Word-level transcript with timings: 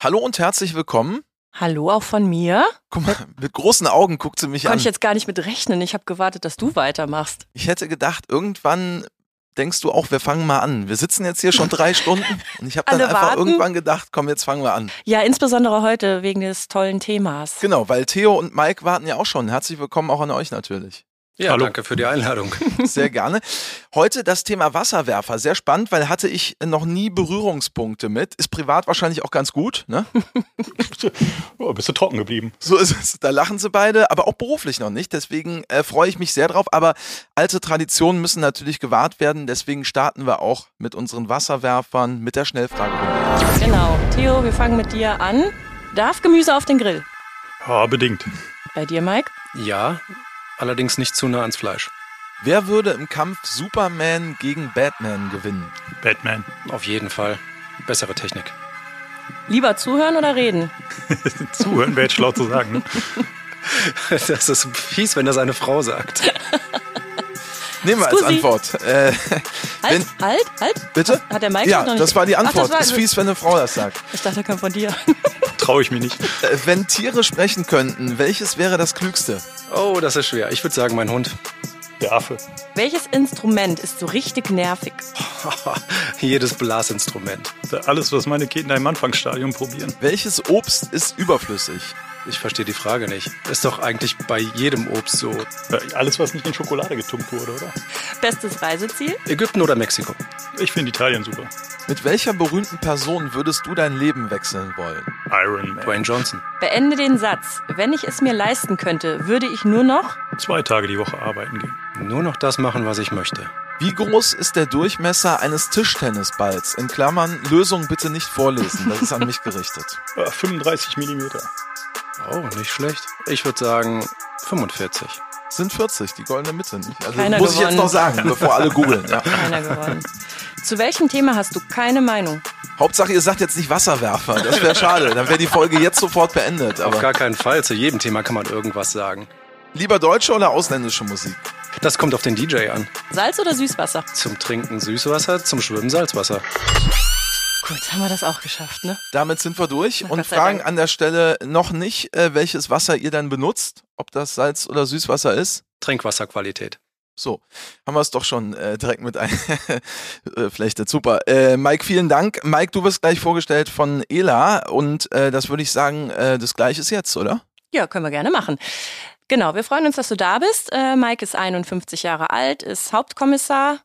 Hallo 0.00 0.18
und 0.18 0.38
herzlich 0.38 0.74
willkommen. 0.74 1.22
Hallo 1.52 1.90
auch 1.90 2.04
von 2.04 2.24
mir. 2.26 2.64
Guck 2.90 3.04
mal, 3.06 3.16
mit 3.40 3.52
großen 3.52 3.86
Augen 3.88 4.18
guckt 4.18 4.38
sie 4.38 4.46
mich 4.46 4.62
Konnte 4.62 4.74
an. 4.74 4.78
ich 4.78 4.84
jetzt 4.84 5.00
gar 5.00 5.14
nicht 5.14 5.26
mit 5.26 5.44
rechnen. 5.44 5.80
Ich 5.80 5.92
habe 5.92 6.04
gewartet, 6.06 6.44
dass 6.44 6.56
du 6.56 6.76
weitermachst. 6.76 7.46
Ich 7.52 7.66
hätte 7.66 7.88
gedacht, 7.88 8.26
irgendwann 8.28 9.04
denkst 9.56 9.80
du 9.80 9.90
auch, 9.90 10.12
wir 10.12 10.20
fangen 10.20 10.46
mal 10.46 10.60
an. 10.60 10.88
Wir 10.88 10.94
sitzen 10.96 11.24
jetzt 11.24 11.40
hier 11.40 11.50
schon 11.50 11.68
drei 11.68 11.94
Stunden 11.94 12.24
und 12.60 12.68
ich 12.68 12.78
habe 12.78 12.88
dann 12.88 13.00
einfach 13.00 13.22
warten. 13.22 13.38
irgendwann 13.38 13.74
gedacht, 13.74 14.10
komm, 14.12 14.28
jetzt 14.28 14.44
fangen 14.44 14.62
wir 14.62 14.74
an. 14.74 14.88
Ja, 15.04 15.22
insbesondere 15.22 15.82
heute 15.82 16.22
wegen 16.22 16.42
des 16.42 16.68
tollen 16.68 17.00
Themas. 17.00 17.58
Genau, 17.60 17.88
weil 17.88 18.06
Theo 18.06 18.38
und 18.38 18.54
Mike 18.54 18.84
warten 18.84 19.06
ja 19.08 19.16
auch 19.16 19.26
schon. 19.26 19.48
Herzlich 19.48 19.80
willkommen 19.80 20.10
auch 20.12 20.20
an 20.20 20.30
euch 20.30 20.52
natürlich. 20.52 21.06
Ja, 21.40 21.52
Hallo. 21.52 21.66
danke 21.66 21.84
für 21.84 21.94
die 21.94 22.04
Einladung. 22.04 22.52
Sehr 22.84 23.10
gerne. 23.10 23.38
Heute 23.94 24.24
das 24.24 24.42
Thema 24.42 24.74
Wasserwerfer. 24.74 25.38
Sehr 25.38 25.54
spannend, 25.54 25.92
weil 25.92 26.08
hatte 26.08 26.26
ich 26.26 26.56
noch 26.64 26.84
nie 26.84 27.10
Berührungspunkte 27.10 28.08
mit. 28.08 28.34
Ist 28.34 28.48
privat 28.48 28.88
wahrscheinlich 28.88 29.24
auch 29.24 29.30
ganz 29.30 29.52
gut. 29.52 29.84
Ne? 29.86 30.04
Oh, 31.58 31.72
bist 31.72 31.88
du 31.88 31.92
trocken 31.92 32.16
geblieben? 32.16 32.52
So 32.58 32.76
ist 32.76 32.90
es. 32.90 33.18
Da 33.20 33.30
lachen 33.30 33.58
sie 33.58 33.70
beide, 33.70 34.10
aber 34.10 34.26
auch 34.26 34.32
beruflich 34.32 34.80
noch 34.80 34.90
nicht. 34.90 35.12
Deswegen 35.12 35.64
äh, 35.68 35.82
freue 35.82 36.08
ich 36.08 36.18
mich 36.18 36.32
sehr 36.32 36.48
drauf. 36.48 36.66
Aber 36.72 36.94
alte 37.34 37.60
Traditionen 37.60 38.20
müssen 38.20 38.40
natürlich 38.40 38.80
gewahrt 38.80 39.20
werden. 39.20 39.46
Deswegen 39.46 39.84
starten 39.84 40.26
wir 40.26 40.40
auch 40.40 40.66
mit 40.78 40.94
unseren 40.94 41.28
Wasserwerfern 41.28 42.20
mit 42.20 42.36
der 42.36 42.44
Schnellfragerunde. 42.44 43.64
Genau. 43.64 43.98
Theo, 44.14 44.42
wir 44.42 44.52
fangen 44.52 44.76
mit 44.76 44.92
dir 44.92 45.20
an. 45.20 45.44
Darf 45.94 46.20
Gemüse 46.22 46.56
auf 46.56 46.64
den 46.64 46.78
Grill? 46.78 47.04
Ja, 47.66 47.86
bedingt. 47.86 48.24
Bei 48.74 48.84
dir, 48.84 49.02
Mike? 49.02 49.30
Ja, 49.54 50.00
allerdings 50.58 50.98
nicht 50.98 51.16
zu 51.16 51.28
nah 51.28 51.40
ans 51.42 51.56
Fleisch. 51.56 51.90
Wer 52.42 52.66
würde 52.68 52.90
im 52.90 53.08
Kampf 53.08 53.38
Superman 53.44 54.36
gegen 54.40 54.70
Batman 54.74 55.30
gewinnen? 55.30 55.70
Batman. 56.02 56.44
Auf 56.68 56.84
jeden 56.84 57.10
Fall. 57.10 57.38
Bessere 57.86 58.14
Technik. 58.14 58.44
Lieber 59.48 59.76
zuhören 59.76 60.16
oder 60.16 60.34
reden? 60.36 60.70
Zuhören 61.52 61.96
wäre 61.96 62.02
jetzt 62.06 62.14
schlau 62.14 62.32
zu 62.32 62.46
sagen. 62.46 62.72
Ne? 62.72 62.82
Das 64.28 64.48
ist 64.48 64.66
fies, 64.74 65.14
wenn 65.16 65.26
das 65.26 65.36
eine 65.36 65.52
Frau 65.52 65.82
sagt. 65.82 66.22
Nehmen 67.82 68.00
wir 68.00 68.08
als. 68.08 68.22
Antwort. 68.22 68.74
Äh, 68.82 69.12
Halt, 69.82 70.06
Wenn- 70.18 70.26
halt, 70.26 70.44
halt. 70.60 70.92
bitte? 70.94 71.20
Hat 71.30 71.42
der 71.42 71.50
Mike 71.50 71.68
Ja, 71.70 71.80
noch 71.82 71.92
nicht? 71.92 72.00
das 72.00 72.14
war 72.14 72.24
die 72.26 72.36
Ach, 72.36 72.40
Antwort. 72.44 72.70
war- 72.70 72.80
ist 72.80 72.92
fies, 72.92 73.16
wenn 73.16 73.26
eine 73.26 73.34
Frau 73.36 73.56
das 73.56 73.74
sagt. 73.74 74.00
Ich 74.12 74.22
dachte, 74.22 74.40
er 74.40 74.44
kam 74.44 74.58
von 74.58 74.72
dir. 74.72 74.94
Traue 75.68 75.82
ich 75.82 75.90
mir 75.90 76.00
nicht. 76.00 76.18
Äh, 76.18 76.56
wenn 76.64 76.86
Tiere 76.86 77.22
sprechen 77.22 77.66
könnten, 77.66 78.16
welches 78.16 78.56
wäre 78.56 78.78
das 78.78 78.94
Klügste? 78.94 79.38
Oh, 79.76 79.98
das 80.00 80.16
ist 80.16 80.24
schwer. 80.24 80.50
Ich 80.50 80.64
würde 80.64 80.74
sagen, 80.74 80.96
mein 80.96 81.10
Hund. 81.10 81.36
Der 82.00 82.12
Affe. 82.12 82.38
Welches 82.74 83.06
Instrument 83.08 83.78
ist 83.78 83.98
so 83.98 84.06
richtig 84.06 84.48
nervig? 84.48 84.94
Jedes 86.20 86.54
Blasinstrument. 86.54 87.52
Alles, 87.84 88.12
was 88.12 88.24
meine 88.24 88.46
Kinder 88.46 88.76
im 88.76 88.86
Anfangsstadium 88.86 89.52
probieren. 89.52 89.92
Welches 90.00 90.48
Obst 90.48 90.90
ist 90.94 91.18
überflüssig? 91.18 91.82
Ich 92.28 92.38
verstehe 92.38 92.64
die 92.66 92.74
Frage 92.74 93.08
nicht. 93.08 93.30
Ist 93.50 93.64
doch 93.64 93.78
eigentlich 93.78 94.16
bei 94.18 94.38
jedem 94.38 94.86
Obst 94.88 95.16
so. 95.16 95.32
Äh, 95.32 95.94
Alles, 95.94 96.18
was 96.18 96.34
nicht 96.34 96.46
in 96.46 96.52
Schokolade 96.52 96.94
getunkt 96.94 97.32
wurde, 97.32 97.52
oder? 97.52 97.72
Bestes 98.20 98.60
Reiseziel? 98.60 99.16
Ägypten 99.26 99.62
oder 99.62 99.74
Mexiko? 99.74 100.14
Ich 100.58 100.72
finde 100.72 100.90
Italien 100.90 101.24
super. 101.24 101.44
Mit 101.88 102.04
welcher 102.04 102.34
berühmten 102.34 102.76
Person 102.78 103.32
würdest 103.32 103.64
du 103.64 103.74
dein 103.74 103.96
Leben 103.96 104.30
wechseln 104.30 104.74
wollen? 104.76 105.04
Iron 105.30 105.74
Man. 105.74 105.84
Dwayne 105.84 106.04
Johnson. 106.04 106.42
Beende 106.60 106.96
den 106.96 107.16
Satz. 107.16 107.62
Wenn 107.76 107.94
ich 107.94 108.04
es 108.06 108.20
mir 108.20 108.34
leisten 108.34 108.76
könnte, 108.76 109.26
würde 109.26 109.46
ich 109.46 109.64
nur 109.64 109.82
noch. 109.82 110.16
Zwei 110.36 110.60
Tage 110.62 110.86
die 110.86 110.98
Woche 110.98 111.18
arbeiten 111.20 111.58
gehen. 111.58 111.74
Nur 112.00 112.22
noch 112.22 112.36
das 112.36 112.58
machen, 112.58 112.86
was 112.86 112.98
ich 112.98 113.10
möchte. 113.12 113.48
Wie 113.80 113.92
groß 113.94 114.32
ist 114.34 114.56
der 114.56 114.66
Durchmesser 114.66 115.40
eines 115.40 115.70
Tischtennisballs? 115.70 116.74
In 116.74 116.88
Klammern, 116.88 117.38
Lösung 117.50 117.86
bitte 117.88 118.10
nicht 118.10 118.26
vorlesen, 118.26 118.86
das 118.88 119.02
ist 119.02 119.12
an 119.12 119.26
mich 119.26 119.42
gerichtet. 119.42 119.84
Äh, 120.16 120.30
35 120.30 120.96
Millimeter. 120.96 121.40
Oh, 122.30 122.38
nicht 122.56 122.70
schlecht. 122.70 123.02
Ich 123.26 123.44
würde 123.44 123.58
sagen 123.64 124.08
45. 124.46 125.06
Sind 125.50 125.72
40, 125.72 126.12
die 126.14 126.24
goldene 126.24 126.52
Mitte. 126.56 126.76
Nicht? 126.78 127.06
Also 127.06 127.16
Keiner 127.18 127.38
muss 127.38 127.52
ich 127.52 127.60
jetzt 127.60 127.68
gewonnen. 127.70 127.76
noch 127.84 127.88
sagen, 127.88 128.22
bevor 128.28 128.54
alle 128.54 128.68
googeln. 128.70 129.06
Ja. 129.08 129.20
Keiner 129.20 129.62
gewonnen. 129.62 130.00
Zu 130.64 130.76
welchem 130.78 131.08
Thema 131.08 131.36
hast 131.36 131.54
du 131.54 131.60
keine 131.70 132.00
Meinung? 132.00 132.42
Hauptsache, 132.78 133.12
ihr 133.12 133.20
sagt 133.20 133.40
jetzt 133.40 133.56
nicht 133.56 133.70
Wasserwerfer, 133.70 134.34
das 134.40 134.60
wäre 134.60 134.74
schade. 134.74 135.10
Dann 135.14 135.28
wäre 135.28 135.38
die 135.38 135.46
Folge 135.46 135.78
jetzt 135.80 135.98
sofort 136.00 136.32
beendet. 136.34 136.80
Auf 136.80 136.88
Aber 136.92 137.00
gar 137.00 137.12
keinen 137.12 137.34
Fall. 137.34 137.62
Zu 137.64 137.74
jedem 137.74 137.98
Thema 137.98 138.22
kann 138.22 138.34
man 138.34 138.46
irgendwas 138.46 138.90
sagen. 138.92 139.26
lieber 139.74 139.98
deutsche 139.98 140.32
oder 140.34 140.50
ausländische 140.50 141.04
Musik? 141.04 141.34
Das 141.80 141.96
kommt 141.96 142.14
auf 142.14 142.22
den 142.22 142.34
DJ 142.34 142.68
an. 142.70 142.88
Salz 143.10 143.38
oder 143.38 143.54
Süßwasser? 143.54 144.04
Zum 144.12 144.38
Trinken 144.38 144.80
Süßwasser, 144.80 145.44
zum 145.44 145.60
Schwimmen 145.60 145.90
Salzwasser. 145.90 146.40
Gut, 147.68 147.92
haben 147.92 148.00
wir 148.00 148.08
das 148.08 148.24
auch 148.24 148.40
geschafft, 148.40 148.84
ne? 148.84 148.98
Damit 149.12 149.40
sind 149.40 149.58
wir 149.58 149.68
durch 149.68 150.02
Na, 150.02 150.10
und 150.10 150.26
fragen 150.26 150.58
Dank. 150.58 150.68
an 150.68 150.76
der 150.76 150.86
Stelle 150.86 151.36
noch 151.44 151.70
nicht, 151.70 152.16
äh, 152.16 152.34
welches 152.34 152.70
Wasser 152.70 152.96
ihr 152.96 153.10
dann 153.10 153.28
benutzt, 153.28 153.82
ob 153.96 154.10
das 154.10 154.34
Salz- 154.34 154.66
oder 154.68 154.86
Süßwasser 154.86 155.34
ist. 155.34 155.64
Trinkwasserqualität. 155.80 156.78
So, 157.14 157.40
haben 157.86 157.94
wir 157.94 158.00
es 158.00 158.10
doch 158.10 158.24
schon 158.24 158.54
äh, 158.54 158.78
direkt 158.78 159.02
mit 159.02 159.16
eingeflechtet. 159.16 160.88
Super. 160.88 161.20
Äh, 161.26 161.56
Mike, 161.56 161.84
vielen 161.84 162.08
Dank. 162.08 162.40
Mike, 162.44 162.70
du 162.72 162.84
wirst 162.84 163.02
gleich 163.02 163.20
vorgestellt 163.20 163.68
von 163.68 164.02
Ela 164.08 164.68
und 164.68 165.10
äh, 165.12 165.30
das 165.30 165.48
würde 165.48 165.62
ich 165.62 165.70
sagen, 165.72 166.10
äh, 166.10 166.38
das 166.38 166.54
gleiche 166.54 166.80
ist 166.80 166.90
jetzt, 166.90 167.16
oder? 167.16 167.42
Ja, 167.72 167.86
können 167.86 168.04
wir 168.04 168.10
gerne 168.10 168.30
machen. 168.30 168.56
Genau, 169.28 169.54
wir 169.54 169.62
freuen 169.62 169.84
uns, 169.84 169.96
dass 169.96 170.08
du 170.08 170.16
da 170.16 170.38
bist. 170.38 170.72
Äh, 170.72 170.96
Mike 170.96 171.22
ist 171.22 171.36
51 171.36 172.02
Jahre 172.02 172.30
alt, 172.30 172.62
ist 172.62 172.94
Hauptkommissar, 172.94 173.80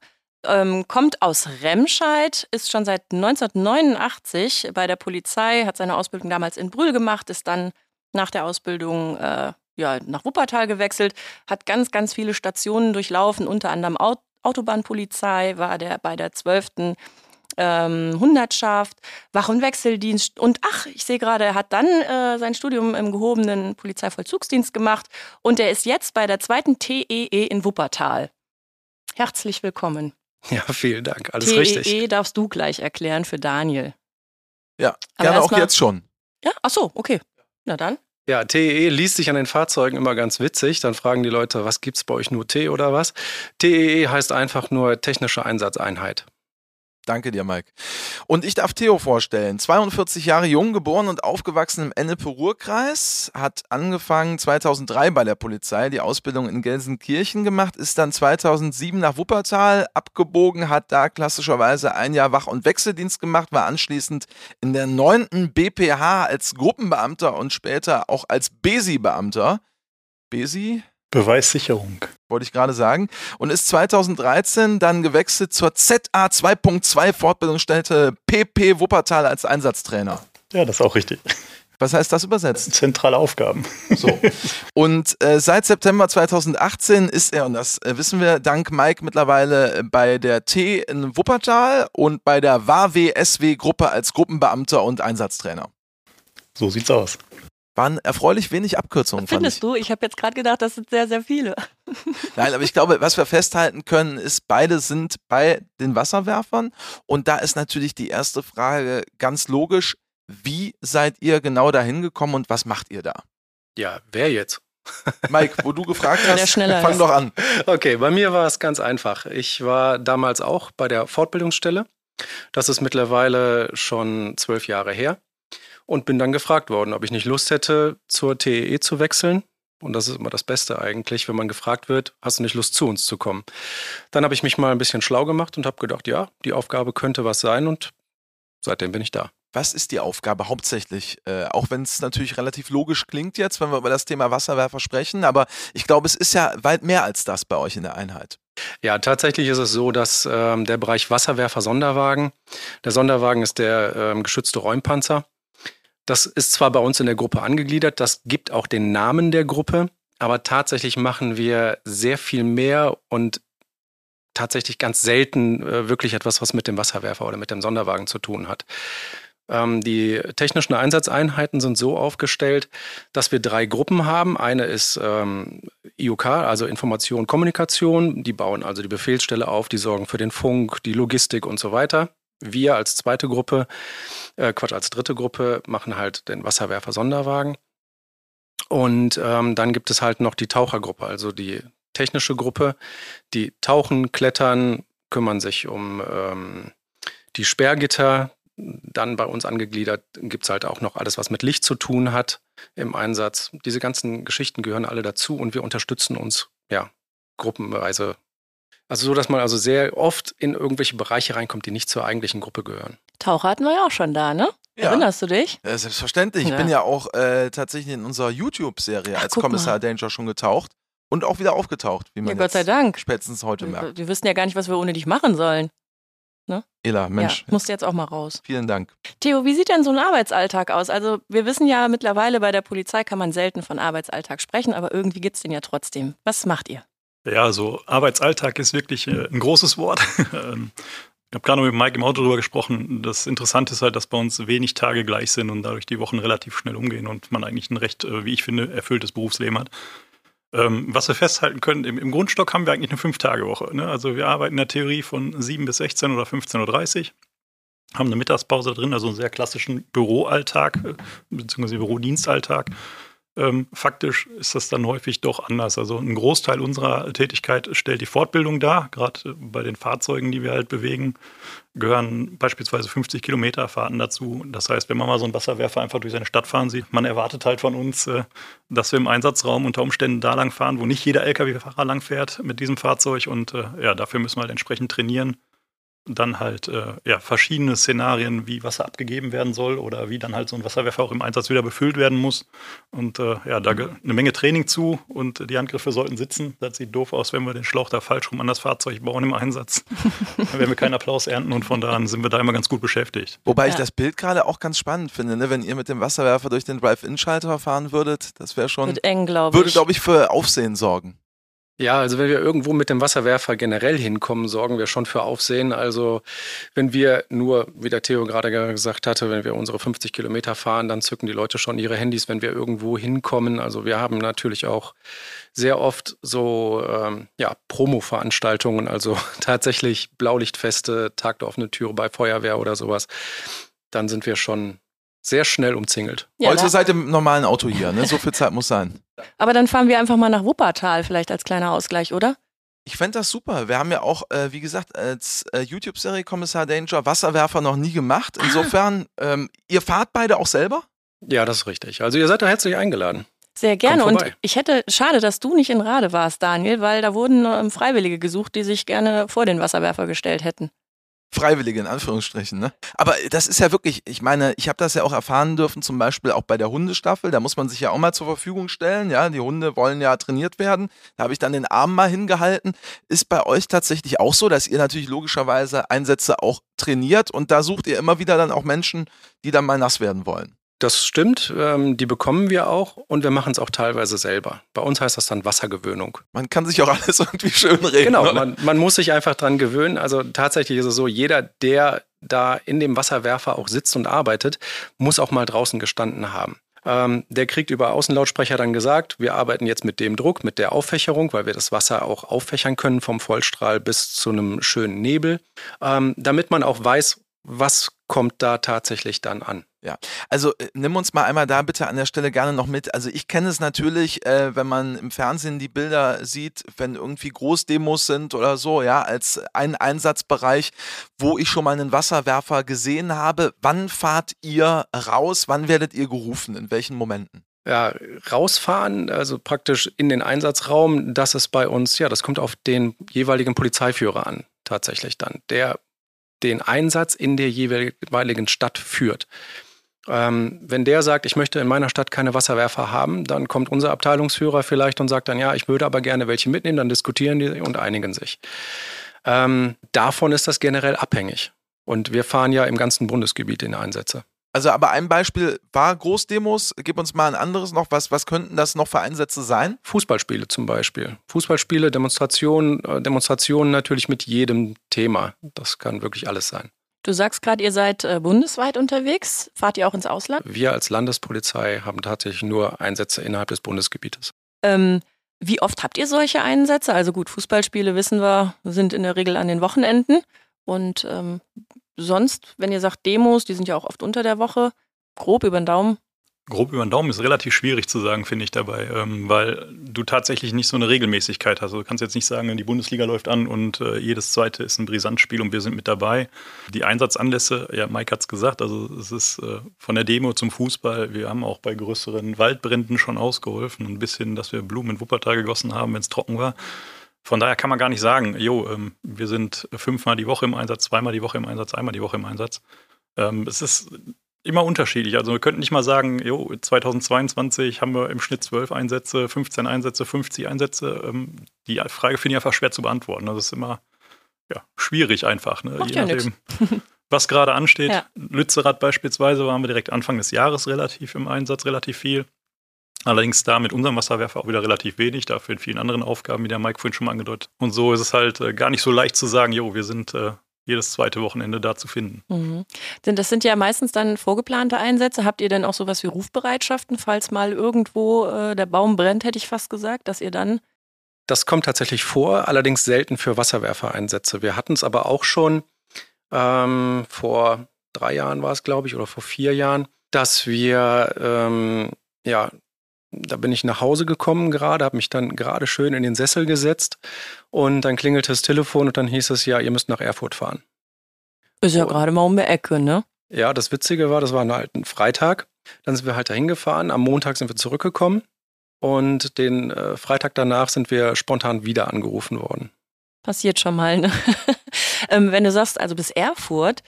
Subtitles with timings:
[0.45, 6.55] ähm, kommt aus Remscheid, ist schon seit 1989 bei der Polizei, hat seine Ausbildung damals
[6.55, 7.73] in Brühl gemacht, ist dann
[8.13, 11.13] nach der Ausbildung äh, ja, nach Wuppertal gewechselt,
[11.45, 16.95] hat ganz, ganz viele Stationen durchlaufen, unter anderem Aut Autobahnpolizei, war der bei der 12.
[17.57, 18.97] Ähm, Hundertschaft,
[19.31, 23.11] Wach- und Wechseldienst und ach, ich sehe gerade, er hat dann äh, sein Studium im
[23.11, 25.07] gehobenen Polizeivollzugsdienst gemacht
[25.41, 28.31] und er ist jetzt bei der zweiten TEE in Wuppertal.
[29.15, 30.13] Herzlich willkommen.
[30.49, 31.33] Ja, vielen Dank.
[31.33, 32.09] Alles TEE richtig.
[32.09, 33.93] darfst du gleich erklären für Daniel.
[34.79, 36.03] Ja, Aber gerne auch erstmal- jetzt schon.
[36.43, 37.21] Ja, ach so, okay.
[37.65, 37.97] Na dann.
[38.27, 40.79] Ja, TEE liest sich an den Fahrzeugen immer ganz witzig.
[40.79, 43.13] Dann fragen die Leute, was gibt's bei euch nur T oder was?
[43.59, 46.25] TEE heißt einfach nur technische Einsatzeinheit.
[47.05, 47.69] Danke dir, Mike.
[48.27, 49.59] Und ich darf Theo vorstellen.
[49.59, 55.99] 42 Jahre jung, geboren und aufgewachsen im Ennepe-Ruhr-Kreis, hat angefangen 2003 bei der Polizei, die
[55.99, 62.31] Ausbildung in Gelsenkirchen gemacht, ist dann 2007 nach Wuppertal abgebogen, hat da klassischerweise ein Jahr
[62.31, 64.25] Wach- und Wechseldienst gemacht, war anschließend
[64.61, 65.51] in der 9.
[65.53, 69.59] BPH als Gruppenbeamter und später auch als Besi-Beamter.
[70.29, 70.83] Besi?
[71.11, 71.99] Beweissicherung.
[72.29, 73.09] Wollte ich gerade sagen.
[73.37, 80.19] Und ist 2013 dann gewechselt zur ZA 2.2 Fortbildungsstätte PP Wuppertal als Einsatztrainer.
[80.51, 81.19] Ja, das ist auch richtig.
[81.79, 82.73] Was heißt das übersetzt?
[82.73, 83.65] Zentrale Aufgaben.
[83.93, 84.19] So.
[84.73, 89.79] Und äh, seit September 2018 ist er, und das äh, wissen wir dank Mike mittlerweile
[89.79, 95.69] äh, bei der T in Wuppertal und bei der WAW-SW-Gruppe als Gruppenbeamter und Einsatztrainer.
[96.57, 97.17] So sieht's aus.
[97.75, 99.55] Waren erfreulich wenig Abkürzungen, fand ich.
[99.55, 99.75] Findest du?
[99.75, 101.55] Ich habe jetzt gerade gedacht, das sind sehr, sehr viele.
[102.35, 106.71] Nein, aber ich glaube, was wir festhalten können, ist, beide sind bei den Wasserwerfern.
[107.07, 109.97] Und da ist natürlich die erste Frage ganz logisch.
[110.27, 113.23] Wie seid ihr genau dahin gekommen und was macht ihr da?
[113.77, 114.61] Ja, wer jetzt?
[115.29, 116.99] Mike, wo du gefragt hast, fang ist.
[116.99, 117.31] doch an.
[117.65, 119.25] Okay, bei mir war es ganz einfach.
[119.25, 121.85] Ich war damals auch bei der Fortbildungsstelle.
[122.51, 125.17] Das ist mittlerweile schon zwölf Jahre her.
[125.85, 129.43] Und bin dann gefragt worden, ob ich nicht Lust hätte, zur TEE zu wechseln.
[129.81, 132.73] Und das ist immer das Beste eigentlich, wenn man gefragt wird, hast du nicht Lust
[132.73, 133.43] zu uns zu kommen?
[134.11, 136.93] Dann habe ich mich mal ein bisschen schlau gemacht und habe gedacht, ja, die Aufgabe
[136.93, 137.91] könnte was sein und
[138.61, 139.29] seitdem bin ich da.
[139.51, 141.19] Was ist die Aufgabe hauptsächlich?
[141.25, 144.79] Äh, auch wenn es natürlich relativ logisch klingt jetzt, wenn wir über das Thema Wasserwerfer
[144.79, 147.95] sprechen, aber ich glaube, es ist ja weit mehr als das bei euch in der
[147.95, 148.39] Einheit.
[148.81, 152.31] Ja, tatsächlich ist es so, dass ähm, der Bereich Wasserwerfer Sonderwagen,
[152.83, 155.25] der Sonderwagen ist der ähm, geschützte Räumpanzer.
[156.05, 159.45] Das ist zwar bei uns in der Gruppe angegliedert, das gibt auch den Namen der
[159.45, 159.87] Gruppe,
[160.19, 163.41] aber tatsächlich machen wir sehr viel mehr und
[164.33, 168.19] tatsächlich ganz selten äh, wirklich etwas, was mit dem Wasserwerfer oder mit dem Sonderwagen zu
[168.19, 168.65] tun hat.
[169.49, 172.69] Ähm, die technischen Einsatzeinheiten sind so aufgestellt,
[173.11, 174.37] dass wir drei Gruppen haben.
[174.37, 175.61] Eine ist ähm,
[175.99, 178.23] IUK, also Information, Kommunikation.
[178.23, 181.71] Die bauen also die Befehlsstelle auf, die sorgen für den Funk, die Logistik und so
[181.71, 182.09] weiter.
[182.43, 183.67] Wir als zweite Gruppe,
[184.35, 187.57] äh, Quatsch, als dritte Gruppe machen halt den Wasserwerfer-Sonderwagen.
[188.69, 191.61] Und ähm, dann gibt es halt noch die Tauchergruppe, also die
[191.93, 192.75] technische Gruppe,
[193.33, 196.71] die tauchen, klettern, kümmern sich um ähm,
[197.35, 201.63] die Sperrgitter, dann bei uns angegliedert gibt es halt auch noch alles, was mit Licht
[201.63, 202.41] zu tun hat
[202.75, 203.51] im Einsatz.
[203.65, 206.91] Diese ganzen Geschichten gehören alle dazu und wir unterstützen uns ja
[207.37, 208.15] gruppenweise.
[208.93, 212.41] Also so, dass man also sehr oft in irgendwelche Bereiche reinkommt, die nicht zur eigentlichen
[212.41, 212.99] Gruppe gehören.
[213.17, 214.49] Taucher hatten wir ja auch schon da, ne?
[214.77, 214.89] Ja.
[214.89, 215.57] Erinnerst du dich?
[215.65, 216.43] Ja, selbstverständlich.
[216.43, 216.51] Ja.
[216.51, 219.79] Ich bin ja auch äh, tatsächlich in unserer YouTube-Serie als Kommissar mal.
[219.79, 220.73] Danger schon getaucht
[221.09, 222.99] und auch wieder aufgetaucht, wie man ja, Gott sei Dank.
[222.99, 223.97] spätestens heute merkt.
[223.97, 225.71] Wir, wir wüssten ja gar nicht, was wir ohne dich machen sollen.
[226.45, 226.63] Ne?
[226.83, 227.45] Ela, Mensch.
[227.47, 228.41] Ja, musst jetzt auch mal raus.
[228.43, 228.93] Vielen Dank.
[229.21, 230.91] Theo, wie sieht denn so ein Arbeitsalltag aus?
[230.91, 234.93] Also, wir wissen ja mittlerweile, bei der Polizei kann man selten von Arbeitsalltag sprechen, aber
[234.93, 236.13] irgendwie gibt es den ja trotzdem.
[236.25, 236.83] Was macht ihr?
[237.25, 240.01] Ja, so Arbeitsalltag ist wirklich äh, ein großes Wort.
[240.33, 240.71] Ähm,
[241.33, 243.01] ich habe gerade mit Mike im Auto darüber gesprochen.
[243.01, 246.19] Das Interessante ist halt, dass bei uns wenig Tage gleich sind und dadurch die Wochen
[246.19, 249.71] relativ schnell umgehen und man eigentlich ein recht, äh, wie ich finde, erfülltes Berufsleben hat.
[250.53, 253.75] Ähm, was wir festhalten können, im, im, Grundstock haben wir eigentlich eine Fünf-Tage-Woche.
[253.75, 253.87] Ne?
[253.87, 257.05] Also wir arbeiten in der Theorie von 7 bis 16 oder 15.30 Uhr,
[257.95, 260.93] haben eine Mittagspause drin, also einen sehr klassischen Büroalltag, äh,
[261.31, 262.69] beziehungsweise Bürodienstalltag.
[263.35, 265.79] Ähm, faktisch ist das dann häufig doch anders.
[265.79, 268.89] Also ein Großteil unserer Tätigkeit stellt die Fortbildung dar.
[268.91, 271.15] Gerade bei den Fahrzeugen, die wir halt bewegen,
[271.73, 274.45] gehören beispielsweise 50 Kilometer Fahrten dazu.
[274.47, 277.05] Das heißt, wenn man mal so einen Wasserwerfer einfach durch seine Stadt fahren sieht, man
[277.05, 278.23] erwartet halt von uns, äh,
[278.69, 282.39] dass wir im Einsatzraum unter Umständen da lang fahren, wo nicht jeder Lkw-Fahrer lang fährt
[282.43, 283.25] mit diesem Fahrzeug.
[283.25, 285.37] Und äh, ja, dafür müssen wir halt entsprechend trainieren
[286.05, 290.49] dann halt äh, ja, verschiedene Szenarien, wie Wasser abgegeben werden soll oder wie dann halt
[290.49, 292.45] so ein Wasserwerfer auch im Einsatz wieder befüllt werden muss.
[292.91, 296.57] Und äh, ja, da eine Menge Training zu und die Handgriffe sollten sitzen.
[296.59, 299.23] Das sieht doof aus, wenn wir den Schlauch da falsch rum an das Fahrzeug bauen
[299.23, 299.85] im Einsatz.
[300.37, 302.67] dann werden wir keinen Applaus ernten und von da an sind wir da immer ganz
[302.67, 303.39] gut beschäftigt.
[303.45, 303.69] Wobei ja.
[303.69, 305.49] ich das Bild gerade auch ganz spannend finde, ne?
[305.49, 309.25] wenn ihr mit dem Wasserwerfer durch den Drive-In-Schalter fahren würdet, das wäre schon, Wird eng,
[309.25, 309.59] glaube ich.
[309.59, 311.17] würde glaube ich für Aufsehen sorgen.
[311.79, 315.73] Ja, also wenn wir irgendwo mit dem Wasserwerfer generell hinkommen, sorgen wir schon für Aufsehen.
[315.73, 316.21] Also
[316.75, 320.87] wenn wir nur, wie der Theo gerade gesagt hatte, wenn wir unsere 50 Kilometer fahren,
[320.87, 323.59] dann zücken die Leute schon ihre Handys, wenn wir irgendwo hinkommen.
[323.59, 324.93] Also wir haben natürlich auch
[325.51, 332.59] sehr oft so ähm, ja, Promo-Veranstaltungen, also tatsächlich Blaulichtfeste, Tag der offenen Türe bei Feuerwehr
[332.59, 333.07] oder sowas.
[333.89, 334.77] Dann sind wir schon
[335.25, 336.29] sehr schnell umzingelt.
[336.37, 338.05] Ja, Heute seid ihr im normalen Auto hier, ne?
[338.05, 338.99] So viel Zeit muss sein.
[339.37, 342.35] Aber dann fahren wir einfach mal nach Wuppertal, vielleicht als kleiner Ausgleich, oder?
[342.85, 343.69] Ich fände das super.
[343.69, 347.93] Wir haben ja auch, äh, wie gesagt, als äh, YouTube-Serie Kommissar Danger Wasserwerfer noch nie
[347.93, 348.37] gemacht.
[348.37, 348.43] Ah.
[348.43, 350.83] Insofern, ähm, ihr fahrt beide auch selber?
[351.21, 352.01] Ja, das ist richtig.
[352.01, 353.25] Also ihr seid da herzlich eingeladen.
[353.55, 354.03] Sehr gerne.
[354.03, 357.71] Und ich hätte, schade, dass du nicht in Rade warst, Daniel, weil da wurden ähm,
[357.71, 360.71] Freiwillige gesucht, die sich gerne vor den Wasserwerfer gestellt hätten.
[361.33, 362.71] Freiwillige in Anführungsstrichen, ne?
[362.95, 365.97] Aber das ist ja wirklich, ich meine, ich habe das ja auch erfahren dürfen, zum
[365.97, 369.09] Beispiel auch bei der Hundestaffel, da muss man sich ja auch mal zur Verfügung stellen,
[369.09, 370.89] ja, die Hunde wollen ja trainiert werden.
[371.17, 372.73] Da habe ich dann den Arm mal hingehalten.
[373.09, 377.63] Ist bei euch tatsächlich auch so, dass ihr natürlich logischerweise Einsätze auch trainiert und da
[377.63, 379.05] sucht ihr immer wieder dann auch Menschen,
[379.43, 380.55] die dann mal nass werden wollen?
[380.83, 384.63] Das stimmt, ähm, die bekommen wir auch und wir machen es auch teilweise selber.
[384.73, 386.17] Bei uns heißt das dann Wassergewöhnung.
[386.33, 388.07] Man kann sich auch alles irgendwie schön reden.
[388.07, 389.97] Genau, man, man, muss sich einfach dran gewöhnen.
[389.97, 394.59] Also tatsächlich ist es so, jeder, der da in dem Wasserwerfer auch sitzt und arbeitet,
[394.97, 396.57] muss auch mal draußen gestanden haben.
[396.85, 400.73] Ähm, der kriegt über Außenlautsprecher dann gesagt, wir arbeiten jetzt mit dem Druck, mit der
[400.73, 405.39] Auffächerung, weil wir das Wasser auch auffächern können vom Vollstrahl bis zu einem schönen Nebel,
[405.81, 409.65] ähm, damit man auch weiß, was kommt da tatsächlich dann an.
[409.81, 409.97] Ja,
[410.29, 412.93] also äh, nimm uns mal einmal da bitte an der Stelle gerne noch mit.
[412.93, 417.29] Also ich kenne es natürlich, äh, wenn man im Fernsehen die Bilder sieht, wenn irgendwie
[417.29, 420.71] Großdemos sind oder so, ja, als ein Einsatzbereich,
[421.19, 423.53] wo ich schon mal einen Wasserwerfer gesehen habe.
[423.61, 425.49] Wann fahrt ihr raus?
[425.49, 426.55] Wann werdet ihr gerufen?
[426.55, 427.43] In welchen Momenten?
[427.65, 427.93] ja,
[428.29, 432.95] rausfahren, also praktisch in den Einsatzraum, das ist bei uns, ja, das kommt auf den
[433.11, 435.79] jeweiligen Polizeiführer an, tatsächlich dann, der
[436.43, 439.27] den Einsatz in der jeweiligen Stadt führt.
[440.07, 443.91] Ähm, wenn der sagt, ich möchte in meiner Stadt keine Wasserwerfer haben, dann kommt unser
[443.91, 447.61] Abteilungsführer vielleicht und sagt dann, ja, ich würde aber gerne welche mitnehmen, dann diskutieren die
[447.61, 448.39] und einigen sich.
[449.25, 451.51] Ähm, davon ist das generell abhängig.
[451.85, 454.23] Und wir fahren ja im ganzen Bundesgebiet in Einsätze.
[454.53, 456.75] Also, aber ein Beispiel war Großdemos.
[456.77, 457.87] Gib uns mal ein anderes noch.
[457.89, 459.79] Was, was könnten das noch für Einsätze sein?
[459.81, 461.17] Fußballspiele zum Beispiel.
[461.27, 465.33] Fußballspiele, Demonstrationen, äh, Demonstrationen natürlich mit jedem Thema.
[465.41, 466.69] Das kann wirklich alles sein.
[467.01, 469.51] Du sagst gerade, ihr seid äh, bundesweit unterwegs.
[469.55, 470.43] Fahrt ihr auch ins Ausland?
[470.45, 474.33] Wir als Landespolizei haben tatsächlich nur Einsätze innerhalb des Bundesgebietes.
[474.63, 475.01] Ähm,
[475.39, 476.93] wie oft habt ihr solche Einsätze?
[476.93, 480.21] Also gut, Fußballspiele wissen wir, sind in der Regel an den Wochenenden.
[480.63, 481.41] Und ähm,
[481.97, 484.71] sonst, wenn ihr sagt Demos, die sind ja auch oft unter der Woche,
[485.15, 485.97] grob über den Daumen,
[486.49, 490.03] Grob über den Daumen ist relativ schwierig zu sagen, finde ich dabei, ähm, weil du
[490.03, 491.71] tatsächlich nicht so eine Regelmäßigkeit hast.
[491.71, 494.77] Also du kannst jetzt nicht sagen, die Bundesliga läuft an und äh, jedes zweite ist
[494.77, 496.27] ein Brisantspiel und wir sind mit dabei.
[496.73, 500.51] Die Einsatzanlässe, ja, Mike hat es gesagt, also es ist äh, von der Demo zum
[500.51, 501.13] Fußball.
[501.13, 505.37] Wir haben auch bei größeren Waldbränden schon ausgeholfen, ein bisschen, dass wir Blumen in Wuppertal
[505.37, 506.55] gegossen haben, wenn es trocken war.
[507.23, 510.53] Von daher kann man gar nicht sagen, jo, ähm, wir sind fünfmal die Woche im
[510.53, 512.61] Einsatz, zweimal die Woche im Einsatz, einmal die Woche im Einsatz.
[513.15, 513.89] Ähm, es ist
[514.43, 515.15] immer unterschiedlich.
[515.15, 519.67] Also wir könnten nicht mal sagen, jo, 2022 haben wir im Schnitt 12 Einsätze, 15
[519.67, 521.01] Einsätze, 50 Einsätze.
[521.05, 521.37] Ähm,
[521.67, 523.25] die Frage finde ich einfach schwer zu beantworten.
[523.25, 523.81] Das ist immer
[524.53, 525.63] ja, schwierig einfach.
[525.63, 525.71] Ne?
[525.71, 526.33] Macht Je ja nachdem,
[527.09, 527.91] was gerade ansteht.
[527.91, 528.05] Ja.
[528.15, 532.25] Lützerath beispielsweise waren wir direkt Anfang des Jahres relativ im Einsatz, relativ viel.
[533.05, 536.47] Allerdings da mit unserem Wasserwerfer auch wieder relativ wenig, dafür in vielen anderen Aufgaben, wie
[536.47, 537.49] der Mike vorhin schon mal angedeutet.
[537.59, 540.13] Und so ist es halt äh, gar nicht so leicht zu sagen, jo, wir sind
[540.13, 540.31] äh,
[540.65, 542.23] jedes zweite Wochenende da zu finden.
[542.29, 542.65] Mhm.
[543.05, 545.25] Denn das sind ja meistens dann vorgeplante Einsätze.
[545.25, 549.37] Habt ihr denn auch sowas wie Rufbereitschaften, falls mal irgendwo äh, der Baum brennt, hätte
[549.37, 550.61] ich fast gesagt, dass ihr dann.
[551.27, 554.41] Das kommt tatsächlich vor, allerdings selten für Wasserwerfereinsätze.
[554.41, 555.63] Wir hatten es aber auch schon
[556.31, 561.91] ähm, vor drei Jahren war es, glaube ich, oder vor vier Jahren, dass wir ähm,
[562.25, 562.51] ja
[563.13, 566.45] da bin ich nach Hause gekommen gerade, habe mich dann gerade schön in den Sessel
[566.45, 566.97] gesetzt
[567.49, 570.63] und dann klingelte das Telefon und dann hieß es, ja, ihr müsst nach Erfurt fahren.
[571.61, 573.03] Ist ja gerade mal um die Ecke, ne?
[573.29, 575.47] Ja, das Witzige war, das war halt ein Freitag.
[575.85, 576.91] Dann sind wir halt dahin gefahren.
[576.91, 578.21] Am Montag sind wir zurückgekommen
[578.79, 582.69] und den äh, Freitag danach sind wir spontan wieder angerufen worden.
[583.23, 584.11] Passiert schon mal, ne?
[585.09, 586.83] ähm, wenn du sagst, also bis Erfurt,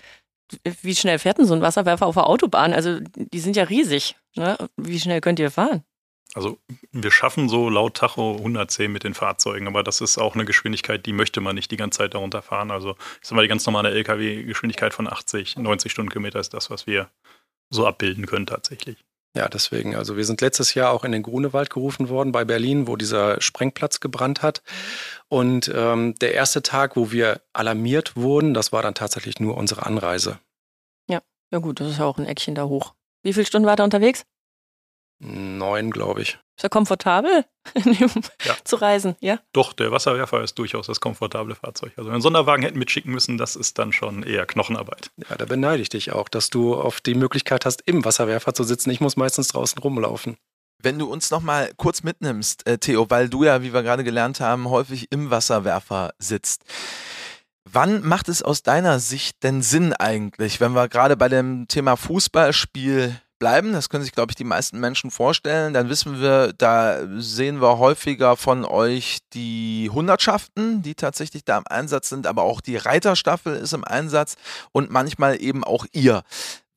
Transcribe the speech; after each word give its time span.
wie 0.81 0.95
schnell 0.95 1.19
fährt 1.19 1.37
denn 1.37 1.45
so 1.45 1.53
ein 1.53 1.61
Wasserwerfer 1.61 2.05
auf 2.05 2.15
der 2.15 2.27
Autobahn? 2.27 2.73
Also 2.73 2.99
die 2.99 3.39
sind 3.39 3.55
ja 3.55 3.63
riesig. 3.63 4.15
Ne? 4.35 4.57
Wie 4.77 4.99
schnell 4.99 5.21
könnt 5.21 5.39
ihr 5.39 5.51
fahren? 5.51 5.83
Also 6.35 6.59
wir 6.91 7.11
schaffen 7.11 7.47
so 7.47 7.69
laut 7.69 7.95
Tacho 7.95 8.35
110 8.35 8.91
mit 8.91 9.05
den 9.05 9.13
Fahrzeugen, 9.13 9.67
aber 9.67 9.83
das 9.83 10.01
ist 10.01 10.17
auch 10.17 10.35
eine 10.35 10.43
Geschwindigkeit, 10.43 11.05
die 11.05 11.13
möchte 11.13 11.39
man 11.39 11.55
nicht 11.55 11.71
die 11.71 11.77
ganze 11.77 11.99
Zeit 11.99 12.13
darunter 12.13 12.41
fahren. 12.41 12.71
Also 12.71 12.97
ich 13.21 13.27
sag 13.27 13.37
mal, 13.37 13.41
die 13.41 13.47
ganz 13.47 13.65
normale 13.65 13.91
LKW-Geschwindigkeit 13.91 14.93
von 14.93 15.07
80, 15.07 15.55
90 15.55 15.93
Stundenkilometer 15.93 16.41
ist 16.41 16.53
das, 16.53 16.69
was 16.69 16.87
wir 16.87 17.09
so 17.69 17.87
abbilden 17.87 18.25
können 18.25 18.45
tatsächlich. 18.45 18.97
Ja, 19.33 19.47
deswegen. 19.47 19.95
Also 19.95 20.17
wir 20.17 20.25
sind 20.25 20.41
letztes 20.41 20.73
Jahr 20.73 20.91
auch 20.91 21.05
in 21.05 21.13
den 21.13 21.23
Grunewald 21.23 21.69
gerufen 21.69 22.09
worden 22.09 22.33
bei 22.33 22.43
Berlin, 22.43 22.87
wo 22.87 22.97
dieser 22.97 23.39
Sprengplatz 23.41 24.01
gebrannt 24.01 24.41
hat. 24.41 24.61
Und 25.29 25.71
ähm, 25.73 26.15
der 26.19 26.33
erste 26.33 26.63
Tag, 26.63 26.97
wo 26.97 27.11
wir 27.11 27.41
alarmiert 27.53 28.17
wurden, 28.17 28.53
das 28.53 28.73
war 28.73 28.81
dann 28.81 28.93
tatsächlich 28.93 29.39
nur 29.39 29.55
unsere 29.55 29.85
Anreise. 29.85 30.39
Ja, 31.09 31.21
ja 31.51 31.59
gut, 31.59 31.79
das 31.79 31.91
ist 31.91 31.99
ja 31.99 32.05
auch 32.05 32.17
ein 32.17 32.25
Eckchen 32.25 32.55
da 32.55 32.65
hoch. 32.65 32.93
Wie 33.23 33.33
viele 33.33 33.45
Stunden 33.45 33.67
war 33.67 33.77
er 33.77 33.83
unterwegs? 33.85 34.25
Neun, 35.19 35.91
glaube 35.91 36.21
ich. 36.21 36.37
Ist 36.57 36.63
er 36.63 36.69
komfortabel 36.69 37.45
ja. 38.45 38.55
zu 38.63 38.77
reisen, 38.77 39.15
ja? 39.19 39.39
Doch, 39.51 39.73
der 39.73 39.91
Wasserwerfer 39.91 40.41
ist 40.41 40.57
durchaus 40.57 40.87
das 40.87 41.01
komfortable 41.01 41.55
Fahrzeug. 41.55 41.93
Also 41.97 42.09
einen 42.09 42.21
Sonderwagen 42.21 42.63
hätten 42.63 42.79
mitschicken 42.79 43.11
müssen, 43.11 43.37
das 43.37 43.55
ist 43.55 43.77
dann 43.77 43.91
schon 43.91 44.23
eher 44.23 44.45
Knochenarbeit. 44.45 45.11
Ja, 45.29 45.35
da 45.35 45.45
beneide 45.45 45.81
ich 45.81 45.89
dich 45.89 46.13
auch, 46.13 46.29
dass 46.29 46.49
du 46.49 46.75
oft 46.75 47.05
die 47.05 47.15
Möglichkeit 47.15 47.65
hast, 47.65 47.81
im 47.85 48.05
Wasserwerfer 48.05 48.53
zu 48.53 48.63
sitzen. 48.63 48.89
Ich 48.89 49.01
muss 49.01 49.17
meistens 49.17 49.49
draußen 49.49 49.79
rumlaufen. 49.79 50.37
Wenn 50.81 50.99
du 50.99 51.11
uns 51.11 51.31
noch 51.31 51.41
mal 51.41 51.71
kurz 51.77 52.03
mitnimmst, 52.03 52.67
äh, 52.67 52.77
Theo, 52.77 53.09
weil 53.09 53.27
du 53.27 53.43
ja, 53.43 53.61
wie 53.61 53.73
wir 53.73 53.83
gerade 53.83 54.03
gelernt 54.03 54.39
haben, 54.39 54.69
häufig 54.69 55.11
im 55.11 55.31
Wasserwerfer 55.31 56.13
sitzt. 56.19 56.63
Wann 57.69 58.05
macht 58.05 58.29
es 58.29 58.43
aus 58.43 58.61
deiner 58.61 58.99
Sicht 58.99 59.43
denn 59.43 59.61
Sinn 59.61 59.93
eigentlich, 59.93 60.61
wenn 60.61 60.73
wir 60.73 60.87
gerade 60.87 61.17
bei 61.17 61.27
dem 61.27 61.67
Thema 61.67 61.95
Fußballspiel 61.97 63.19
bleiben. 63.45 63.73
Das 63.73 63.89
können 63.89 64.03
sich, 64.03 64.11
glaube 64.11 64.31
ich, 64.31 64.35
die 64.35 64.43
meisten 64.43 64.79
Menschen 64.79 65.11
vorstellen. 65.11 65.75
Dann 65.75 65.87
wissen 65.87 66.19
wir, 66.19 66.51
da 66.57 67.01
sehen 67.19 67.61
wir 67.61 67.77
häufiger 67.77 68.37
von 68.37 68.65
euch 68.65 69.19
die 69.33 69.87
Hundertschaften, 69.93 70.81
die 70.81 70.95
tatsächlich 70.95 71.45
da 71.45 71.59
im 71.59 71.67
Einsatz 71.67 72.09
sind, 72.09 72.25
aber 72.25 72.41
auch 72.41 72.59
die 72.59 72.75
Reiterstaffel 72.75 73.55
ist 73.55 73.73
im 73.73 73.83
Einsatz 73.83 74.35
und 74.71 74.89
manchmal 74.89 75.39
eben 75.39 75.63
auch 75.63 75.85
ihr. 75.93 76.23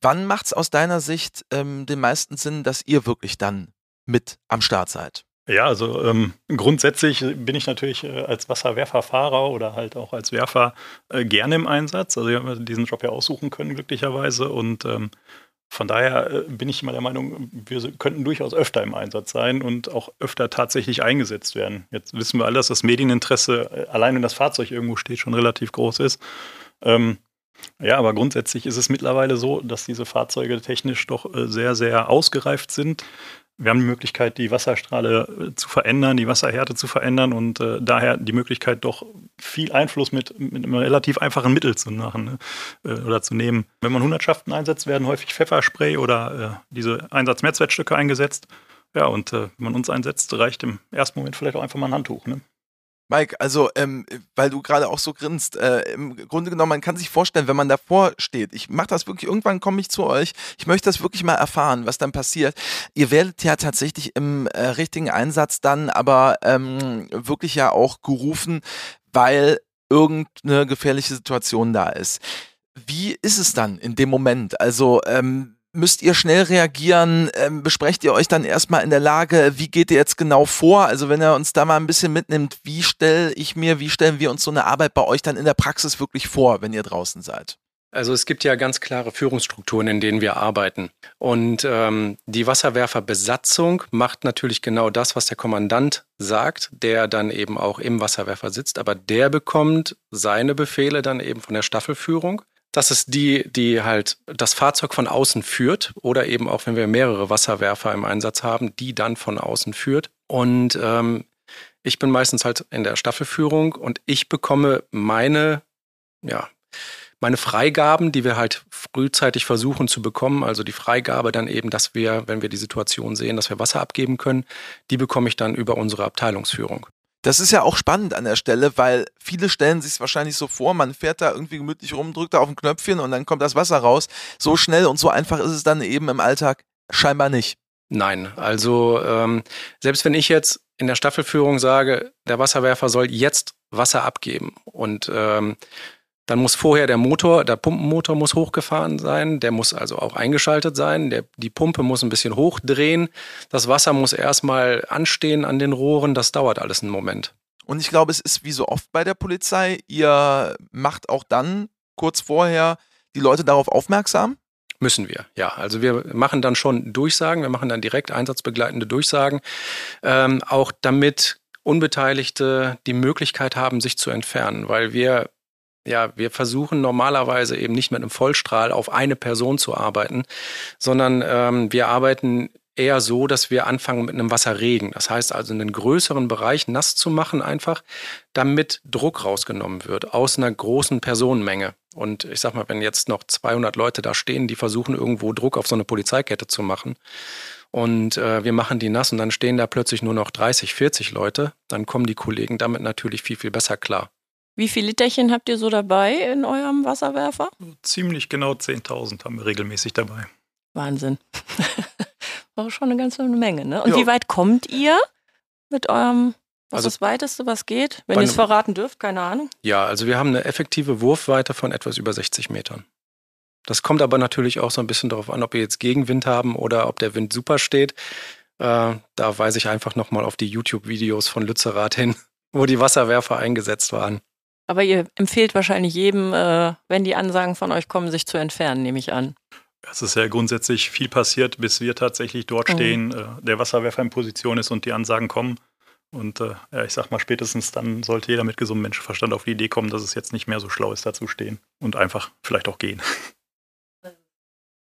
Wann 0.03 0.27
macht 0.27 0.45
es 0.45 0.53
aus 0.53 0.69
deiner 0.69 1.01
Sicht 1.01 1.47
ähm, 1.51 1.87
den 1.87 2.01
meisten 2.01 2.37
Sinn, 2.37 2.65
dass 2.65 2.83
ihr 2.85 3.07
wirklich 3.07 3.39
dann 3.39 3.69
mit 4.05 4.37
am 4.49 4.61
Start 4.61 4.91
seid? 4.91 5.25
Ja, 5.49 5.65
also 5.65 6.05
ähm, 6.05 6.35
grundsätzlich 6.55 7.21
bin 7.21 7.55
ich 7.55 7.67
natürlich 7.67 8.05
äh, 8.05 8.25
als 8.25 8.51
Wasserwerferfahrer 8.51 9.49
oder 9.49 9.75
halt 9.75 9.97
auch 9.97 10.13
als 10.13 10.33
Werfer 10.33 10.75
äh, 11.09 11.25
gerne 11.25 11.55
im 11.55 11.67
Einsatz. 11.67 12.19
Also 12.19 12.29
ich 12.29 12.37
habe 12.37 12.61
diesen 12.61 12.85
Job 12.85 13.03
ja 13.03 13.09
aussuchen 13.09 13.49
können, 13.49 13.75
glücklicherweise. 13.75 14.51
Und 14.51 14.85
ähm, 14.85 15.11
von 15.69 15.87
daher 15.87 16.31
äh, 16.31 16.41
bin 16.49 16.69
ich 16.69 16.83
immer 16.83 16.93
der 16.93 17.01
Meinung, 17.01 17.51
wir 17.53 17.93
könnten 17.93 18.25
durchaus 18.25 18.55
öfter 18.55 18.83
im 18.83 18.95
Einsatz 18.95 19.33
sein 19.33 19.63
und 19.63 19.91
auch 19.91 20.11
öfter 20.19 20.51
tatsächlich 20.51 21.03
eingesetzt 21.03 21.55
werden. 21.55 21.87
Jetzt 21.91 22.15
wissen 22.15 22.41
wir 22.41 22.47
alle, 22.47 22.55
dass 22.55 22.69
das 22.69 22.83
Medieninteresse 22.83 23.71
äh, 23.73 23.87
allein 23.89 24.15
wenn 24.15 24.23
das 24.23 24.35
Fahrzeug 24.35 24.71
irgendwo 24.71 24.97
steht 24.97 25.19
schon 25.19 25.35
relativ 25.35 25.73
groß 25.73 26.01
ist. 26.01 26.21
Ähm, 26.83 27.19
ja, 27.81 27.99
aber 27.99 28.15
grundsätzlich 28.15 28.67
ist 28.67 28.77
es 28.77 28.89
mittlerweile 28.89 29.37
so, 29.37 29.61
dass 29.61 29.85
diese 29.85 30.07
Fahrzeuge 30.07 30.61
technisch 30.61 31.07
doch 31.07 31.33
äh, 31.35 31.49
sehr, 31.49 31.75
sehr 31.75 32.09
ausgereift 32.09 32.71
sind. 32.71 33.05
Wir 33.61 33.71
haben 33.71 33.81
die 33.81 33.87
Möglichkeit, 33.87 34.39
die 34.39 34.53
Wasserstrahle 34.53 35.51
äh, 35.51 35.55
zu 35.57 35.69
verändern, 35.69 36.17
die 36.17 36.29
Wasserhärte 36.29 36.75
zu 36.75 36.87
verändern 36.87 37.33
und 37.33 37.59
äh, 37.59 37.79
daher 37.81 38.17
die 38.17 38.33
Möglichkeit, 38.33 38.85
doch 38.85 39.05
viel 39.37 39.73
Einfluss 39.73 40.13
mit, 40.13 40.39
mit 40.39 40.65
einem 40.65 40.75
relativ 40.75 41.19
einfachen 41.19 41.53
Mittel 41.53 41.75
zu 41.75 41.91
machen 41.91 42.25
ne? 42.25 42.39
äh, 42.85 43.01
oder 43.01 43.21
zu 43.21 43.35
nehmen. 43.35 43.67
Wenn 43.81 43.93
man 43.93 44.03
Hundertschaften 44.03 44.53
einsetzt, 44.53 44.87
werden 44.87 45.09
häufig 45.09 45.35
Pfefferspray 45.35 45.97
oder 45.97 46.61
äh, 46.61 46.67
diese 46.71 47.09
Einsatz-Mehrzweckstücke 47.11 47.97
eingesetzt. 47.97 48.47
Ja, 48.95 49.07
und 49.07 49.33
äh, 49.33 49.49
wenn 49.57 49.65
man 49.65 49.75
uns 49.75 49.91
einsetzt, 49.91 50.33
reicht 50.35 50.63
im 50.63 50.79
ersten 50.93 51.19
Moment 51.19 51.35
vielleicht 51.35 51.57
auch 51.57 51.63
einfach 51.63 51.79
mal 51.79 51.87
ein 51.87 51.95
Handtuch. 51.95 52.27
Ne? 52.27 52.41
Mike, 53.09 53.41
also 53.41 53.71
ähm, 53.75 54.07
weil 54.37 54.51
du 54.51 54.63
gerade 54.63 54.89
auch 54.89 54.99
so 54.99 55.15
grinst, 55.15 55.57
äh, 55.57 55.81
im 55.93 56.17
Grunde 56.29 56.51
genommen, 56.51 56.71
man 56.71 56.81
kann 56.81 56.97
sich 56.97 57.11
vorstellen, 57.11 57.49
wenn 57.49 57.57
man 57.57 57.69
davor 57.69 58.13
steht, 58.19 58.53
ich 58.53 58.69
mache 58.69 58.89
das 58.89 59.07
wirklich, 59.07 59.29
irgendwann 59.29 59.61
komme 59.61 59.81
ich 59.81 59.89
zu 59.89 60.05
euch, 60.05 60.33
ich 60.59 60.67
möchte 60.67 60.89
das 60.89 61.03
wirklich 61.03 61.25
mal 61.25 61.35
erfahren, 61.35 61.87
was 61.87 61.99
dann 61.99 62.13
passiert. 62.13 62.55
Ihr 62.95 63.11
werdet 63.11 63.43
ja 63.45 63.57
tatsächlich 63.57 64.15
im 64.15 64.47
äh, 64.49 64.67
richtigen 64.67 65.11
Einsatz 65.11 65.61
dann 65.61 65.91
aber 65.91 66.37
ähm, 66.43 67.09
wirklich 67.11 67.55
ja 67.55 67.71
auch 67.73 68.03
gerufen, 68.03 68.61
weil 69.13 69.59
irgendeine 69.91 70.67
gefährliche 70.67 71.15
Situation 71.15 71.73
da 71.73 71.89
ist. 71.89 72.21
Wie 72.87 73.17
ist 73.23 73.39
es 73.39 73.55
dann 73.55 73.79
in 73.79 73.95
dem 73.95 74.09
Moment? 74.09 74.61
Also 74.61 75.01
ähm, 75.07 75.58
müsst 75.73 76.03
ihr 76.03 76.15
schnell 76.15 76.43
reagieren? 76.43 77.31
Ähm, 77.35 77.63
besprecht 77.63 78.05
ihr 78.05 78.13
euch 78.13 78.29
dann 78.29 78.45
erstmal 78.45 78.85
in 78.85 78.91
der 78.91 79.01
Lage, 79.01 79.55
wie 79.57 79.69
geht 79.69 79.91
ihr 79.91 79.97
jetzt 79.97 80.17
genau 80.17 80.45
vor? 80.45 80.87
Also 80.87 81.09
wenn 81.09 81.21
er 81.21 81.35
uns 81.35 81.53
da 81.53 81.65
mal 81.65 81.77
ein 81.77 81.87
bisschen 81.87 82.13
mitnimmt, 82.13 82.59
wie 82.65 82.83
stelle 82.83 83.33
ich 83.35 83.57
mir, 83.57 83.81
wie 83.81 83.91
stellen 83.91 84.21
wir 84.21 84.31
uns 84.31 84.43
so 84.43 84.51
eine 84.51 84.65
Arbeit 84.65 84.95
bei 84.95 85.05
euch 85.05 85.23
dann 85.23 85.37
in 85.37 85.45
der 85.45 85.55
Praxis 85.55 86.01
wirklich 86.01 86.29
vor, 86.29 86.63
wenn 86.63 86.73
ihr 86.73 86.83
draußen 86.83 87.23
seid? 87.23 87.59
Also 87.91 88.13
es 88.13 88.27
gibt 88.27 88.45
ja 88.45 88.55
ganz 88.55 88.81
klare 88.81 89.13
Führungsstrukturen, 89.13 89.89
in 89.89 90.01
denen 90.01 90.21
wir 90.21 90.37
arbeiten. 90.37 90.91
Und 91.19 91.65
ähm, 91.65 92.19
die 92.27 92.47
Wasserwerferbesatzung 92.47 93.83
macht 93.91 94.25
natürlich 94.25 94.61
genau 94.61 94.91
das, 94.91 95.17
was 95.17 95.27
der 95.27 95.39
Kommandant 95.39 96.05
sagt, 96.19 96.69
der 96.73 97.09
dann 97.09 97.31
eben 97.31 97.57
auch 97.57 97.79
im 97.79 98.01
Wasserwerfer 98.01 98.51
sitzt. 98.51 98.79
Aber 98.79 98.95
der 98.95 99.31
bekommt 99.31 99.97
seine 100.11 100.55
Befehle 100.55 101.01
dann 101.01 101.21
eben 101.21 101.41
von 101.41 101.55
der 101.55 101.63
Staffelführung. 101.63 102.43
Das 102.73 102.91
ist 102.91 103.15
die, 103.15 103.51
die 103.51 103.83
halt 103.83 104.19
das 104.27 104.55
Fahrzeug 104.55 104.95
von 104.95 105.07
außen 105.07 105.43
führt 105.43 105.93
oder 106.03 106.27
eben 106.27 106.49
auch, 106.49 106.67
wenn 106.67 106.77
wir 106.77 106.87
mehrere 106.87 107.31
Wasserwerfer 107.31 107.93
im 107.93 108.05
Einsatz 108.05 108.43
haben, 108.43 108.77
die 108.77 108.95
dann 108.95 109.17
von 109.17 109.39
außen 109.39 109.73
führt. 109.73 110.11
Und 110.27 110.79
ähm, 110.81 111.25
ich 111.83 111.99
bin 111.99 112.11
meistens 112.11 112.45
halt 112.45 112.67
in 112.71 112.85
der 112.85 112.97
Staffelführung 112.97 113.73
und 113.73 114.01
ich 114.05 114.29
bekomme 114.29 114.85
meine, 114.91 115.63
ja, 116.23 116.49
meine 117.21 117.37
Freigaben, 117.37 118.13
die 118.13 118.25
wir 118.25 118.37
halt 118.37 118.65
frühzeitig 118.71 119.45
versuchen 119.45 119.89
zu 119.89 120.03
bekommen, 120.03 120.45
also 120.45 120.63
die 120.63 120.73
Freigabe 120.73 121.33
dann 121.33 121.49
eben, 121.49 121.71
dass 121.71 121.95
wir, 121.95 122.25
wenn 122.27 122.43
wir 122.43 122.49
die 122.49 122.57
Situation 122.57 123.17
sehen, 123.17 123.37
dass 123.37 123.51
wir 123.51 123.59
Wasser 123.59 123.81
abgeben 123.81 124.19
können, 124.19 124.45
die 124.91 124.97
bekomme 124.97 125.29
ich 125.29 125.37
dann 125.37 125.55
über 125.55 125.77
unsere 125.77 126.05
Abteilungsführung. 126.05 126.87
Das 127.23 127.41
ist 127.41 127.51
ja 127.51 127.63
auch 127.63 127.77
spannend 127.77 128.15
an 128.15 128.25
der 128.25 128.37
Stelle, 128.37 128.77
weil 128.77 129.07
viele 129.19 129.49
stellen 129.49 129.83
sich 129.83 129.93
es 129.93 130.01
wahrscheinlich 130.01 130.37
so 130.37 130.47
vor, 130.47 130.75
man 130.75 130.95
fährt 130.95 131.21
da 131.21 131.33
irgendwie 131.33 131.59
gemütlich 131.59 131.95
rum, 131.95 132.13
drückt 132.13 132.35
da 132.35 132.39
auf 132.39 132.49
ein 132.49 132.57
Knöpfchen 132.57 133.01
und 133.01 133.11
dann 133.11 133.27
kommt 133.27 133.43
das 133.43 133.55
Wasser 133.55 133.79
raus. 133.79 134.07
So 134.39 134.57
schnell 134.57 134.87
und 134.87 134.99
so 134.99 135.09
einfach 135.09 135.41
ist 135.41 135.51
es 135.51 135.65
dann 135.65 135.83
eben 135.83 136.09
im 136.09 136.21
Alltag 136.21 136.65
scheinbar 136.91 137.29
nicht. 137.29 137.59
Nein, 137.89 138.33
also 138.37 139.03
ähm, 139.03 139.43
selbst 139.83 140.05
wenn 140.05 140.15
ich 140.15 140.29
jetzt 140.29 140.61
in 140.77 140.87
der 140.87 140.95
Staffelführung 140.95 141.59
sage, 141.59 142.13
der 142.29 142.39
Wasserwerfer 142.39 142.89
soll 142.89 143.11
jetzt 143.11 143.55
Wasser 143.71 144.05
abgeben 144.05 144.55
und 144.65 145.11
ähm, 145.13 145.57
dann 146.29 146.39
muss 146.39 146.55
vorher 146.55 146.87
der 146.87 146.99
Motor, 146.99 147.43
der 147.45 147.57
Pumpenmotor 147.57 148.15
muss 148.15 148.35
hochgefahren 148.35 148.99
sein, 148.99 149.41
der 149.41 149.51
muss 149.51 149.73
also 149.73 149.99
auch 149.99 150.15
eingeschaltet 150.15 150.77
sein, 150.77 151.09
der, 151.09 151.25
die 151.39 151.49
Pumpe 151.49 151.83
muss 151.83 152.03
ein 152.03 152.11
bisschen 152.11 152.37
hochdrehen, 152.37 153.09
das 153.49 153.67
Wasser 153.67 153.95
muss 153.95 154.13
erstmal 154.13 154.85
anstehen 154.89 155.47
an 155.47 155.59
den 155.59 155.73
Rohren, 155.73 156.13
das 156.13 156.31
dauert 156.31 156.59
alles 156.59 156.83
einen 156.83 156.93
Moment. 156.93 157.35
Und 157.65 157.81
ich 157.81 157.89
glaube, 157.89 158.13
es 158.13 158.21
ist 158.21 158.45
wie 158.45 158.53
so 158.53 158.69
oft 158.69 158.93
bei 158.93 159.05
der 159.05 159.15
Polizei, 159.15 159.79
ihr 159.89 160.55
macht 160.71 161.09
auch 161.09 161.25
dann 161.25 161.71
kurz 161.97 162.21
vorher 162.21 162.77
die 163.17 163.21
Leute 163.21 163.43
darauf 163.43 163.69
aufmerksam? 163.69 164.37
Müssen 164.81 165.09
wir, 165.09 165.25
ja. 165.35 165.49
Also 165.49 165.81
wir 165.81 166.05
machen 166.13 166.43
dann 166.43 166.55
schon 166.55 166.93
Durchsagen, 166.93 167.43
wir 167.43 167.49
machen 167.49 167.71
dann 167.71 167.81
direkt 167.81 168.11
einsatzbegleitende 168.11 168.87
Durchsagen, 168.87 169.41
ähm, 170.03 170.43
auch 170.47 170.73
damit 170.83 171.41
Unbeteiligte 171.63 172.79
die 172.87 172.93
Möglichkeit 172.93 173.57
haben, 173.57 173.81
sich 173.81 173.97
zu 173.97 174.11
entfernen, 174.11 174.69
weil 174.69 174.93
wir 174.93 175.31
ja, 175.89 176.13
wir 176.17 176.31
versuchen 176.31 176.81
normalerweise 176.81 177.57
eben 177.57 177.75
nicht 177.75 177.91
mit 177.91 178.03
einem 178.03 178.11
Vollstrahl 178.11 178.73
auf 178.73 178.93
eine 178.93 179.17
Person 179.17 179.59
zu 179.59 179.77
arbeiten, 179.77 180.25
sondern 180.79 181.25
ähm, 181.27 181.73
wir 181.73 181.89
arbeiten 181.89 182.51
eher 182.77 183.01
so, 183.01 183.27
dass 183.27 183.51
wir 183.51 183.67
anfangen 183.67 184.05
mit 184.05 184.15
einem 184.15 184.31
Wasserregen. 184.31 184.93
Das 184.93 185.11
heißt 185.11 185.35
also, 185.35 185.53
einen 185.53 185.73
größeren 185.73 186.29
Bereich 186.29 186.69
nass 186.69 186.95
zu 186.95 187.11
machen, 187.11 187.43
einfach, 187.43 187.83
damit 188.33 188.81
Druck 188.85 189.25
rausgenommen 189.25 189.85
wird 189.85 190.15
aus 190.15 190.39
einer 190.39 190.51
großen 190.51 191.01
Personenmenge. 191.01 191.75
Und 191.95 192.25
ich 192.25 192.39
sag 192.39 192.55
mal, 192.55 192.69
wenn 192.69 192.81
jetzt 192.81 193.09
noch 193.09 193.25
200 193.25 193.75
Leute 193.75 194.03
da 194.03 194.15
stehen, 194.15 194.47
die 194.47 194.55
versuchen 194.55 194.95
irgendwo 194.95 195.33
Druck 195.33 195.57
auf 195.57 195.67
so 195.67 195.75
eine 195.75 195.85
Polizeikette 195.85 196.47
zu 196.47 196.63
machen, 196.63 196.97
und 197.71 198.17
äh, 198.17 198.45
wir 198.45 198.53
machen 198.53 198.79
die 198.79 198.89
nass 198.89 199.13
und 199.13 199.19
dann 199.19 199.31
stehen 199.31 199.59
da 199.59 199.67
plötzlich 199.67 200.03
nur 200.03 200.15
noch 200.15 200.31
30, 200.31 200.73
40 200.75 201.13
Leute, 201.13 201.53
dann 201.69 201.85
kommen 201.85 202.07
die 202.07 202.15
Kollegen 202.15 202.57
damit 202.57 202.81
natürlich 202.81 203.23
viel, 203.23 203.37
viel 203.37 203.51
besser 203.51 203.77
klar. 203.77 204.11
Wie 204.59 204.67
viele 204.67 204.89
Literchen 204.89 205.31
habt 205.31 205.49
ihr 205.49 205.57
so 205.57 205.71
dabei 205.71 206.15
in 206.15 206.45
eurem 206.45 206.85
Wasserwerfer? 206.85 207.49
Ziemlich 207.83 208.29
genau 208.29 208.55
10.000 208.55 209.25
haben 209.25 209.39
wir 209.39 209.47
regelmäßig 209.47 209.93
dabei. 209.93 210.27
Wahnsinn. 210.75 211.19
War 212.57 212.69
schon 212.69 212.91
eine 212.91 212.99
ganze 213.01 213.23
Menge, 213.23 213.65
ne? 213.65 213.85
Und 213.85 213.93
jo. 213.93 213.99
wie 213.99 214.09
weit 214.09 214.27
kommt 214.27 214.69
ihr 214.69 214.99
mit 215.71 215.89
eurem, 215.89 216.35
was 216.71 216.79
also, 216.79 216.89
ist 216.89 216.95
das 216.95 217.01
Weiteste, 217.01 217.47
was 217.47 217.67
geht? 217.67 218.03
Wenn 218.09 218.19
ihr 218.19 218.25
es 218.25 218.35
verraten 218.35 218.75
dürft, 218.75 218.99
keine 218.99 219.21
Ahnung. 219.21 219.49
Ja, 219.63 219.87
also 219.87 220.09
wir 220.09 220.19
haben 220.19 220.31
eine 220.31 220.45
effektive 220.45 221.01
Wurfweite 221.01 221.55
von 221.55 221.71
etwas 221.71 221.97
über 221.97 222.13
60 222.13 222.51
Metern. 222.51 222.85
Das 223.65 223.85
kommt 223.85 224.03
aber 224.03 224.19
natürlich 224.19 224.59
auch 224.59 224.73
so 224.73 224.81
ein 224.81 224.89
bisschen 224.89 225.09
darauf 225.09 225.31
an, 225.31 225.45
ob 225.45 225.53
wir 225.53 225.61
jetzt 225.61 225.79
Gegenwind 225.79 226.27
haben 226.27 226.57
oder 226.57 226.89
ob 226.89 226.99
der 226.99 227.15
Wind 227.15 227.33
super 227.33 227.61
steht. 227.61 227.93
Äh, 228.59 228.97
da 229.15 229.39
weise 229.39 229.59
ich 229.59 229.69
einfach 229.69 229.95
nochmal 229.95 230.25
auf 230.25 230.35
die 230.35 230.49
YouTube-Videos 230.49 231.29
von 231.29 231.45
Lützerath 231.45 231.95
hin, 231.95 232.17
wo 232.53 232.67
die 232.67 232.81
Wasserwerfer 232.81 233.37
eingesetzt 233.37 233.93
waren. 233.93 234.21
Aber 234.69 234.85
ihr 234.85 235.07
empfehlt 235.17 235.55
wahrscheinlich 235.55 235.95
jedem, 235.95 236.33
äh, 236.33 236.75
wenn 236.89 237.03
die 237.03 237.17
Ansagen 237.17 237.57
von 237.57 237.73
euch 237.73 237.89
kommen, 237.89 238.11
sich 238.11 238.27
zu 238.27 238.37
entfernen, 238.37 238.83
nehme 238.83 238.99
ich 238.99 239.13
an. 239.13 239.35
Es 239.91 240.03
ist 240.03 240.15
ja 240.15 240.29
grundsätzlich 240.29 240.91
viel 240.91 241.09
passiert, 241.09 241.59
bis 241.59 241.81
wir 241.81 241.95
tatsächlich 241.95 242.47
dort 242.47 242.69
mhm. 242.69 242.73
stehen, 242.75 243.13
äh, 243.13 243.25
der 243.41 243.59
Wasserwerfer 243.59 244.03
in 244.03 244.11
Position 244.11 244.59
ist 244.59 244.71
und 244.71 244.85
die 244.85 244.93
Ansagen 244.93 245.27
kommen. 245.27 245.59
Und 246.11 246.41
äh, 246.41 246.55
ja, 246.73 246.85
ich 246.85 246.93
sag 246.93 247.11
mal, 247.11 247.19
spätestens 247.19 247.71
dann 247.71 248.03
sollte 248.03 248.31
jeder 248.31 248.45
mit 248.45 248.57
gesundem 248.57 248.83
Menschenverstand 248.83 249.33
auf 249.33 249.45
die 249.45 249.53
Idee 249.53 249.69
kommen, 249.69 249.91
dass 249.91 250.03
es 250.03 250.15
jetzt 250.15 250.33
nicht 250.33 250.47
mehr 250.47 250.61
so 250.61 250.69
schlau 250.69 250.93
ist, 250.93 251.05
da 251.05 251.13
zu 251.13 251.27
stehen 251.27 251.61
und 251.81 251.97
einfach 251.97 252.31
vielleicht 252.43 252.69
auch 252.69 252.79
gehen. 252.79 253.03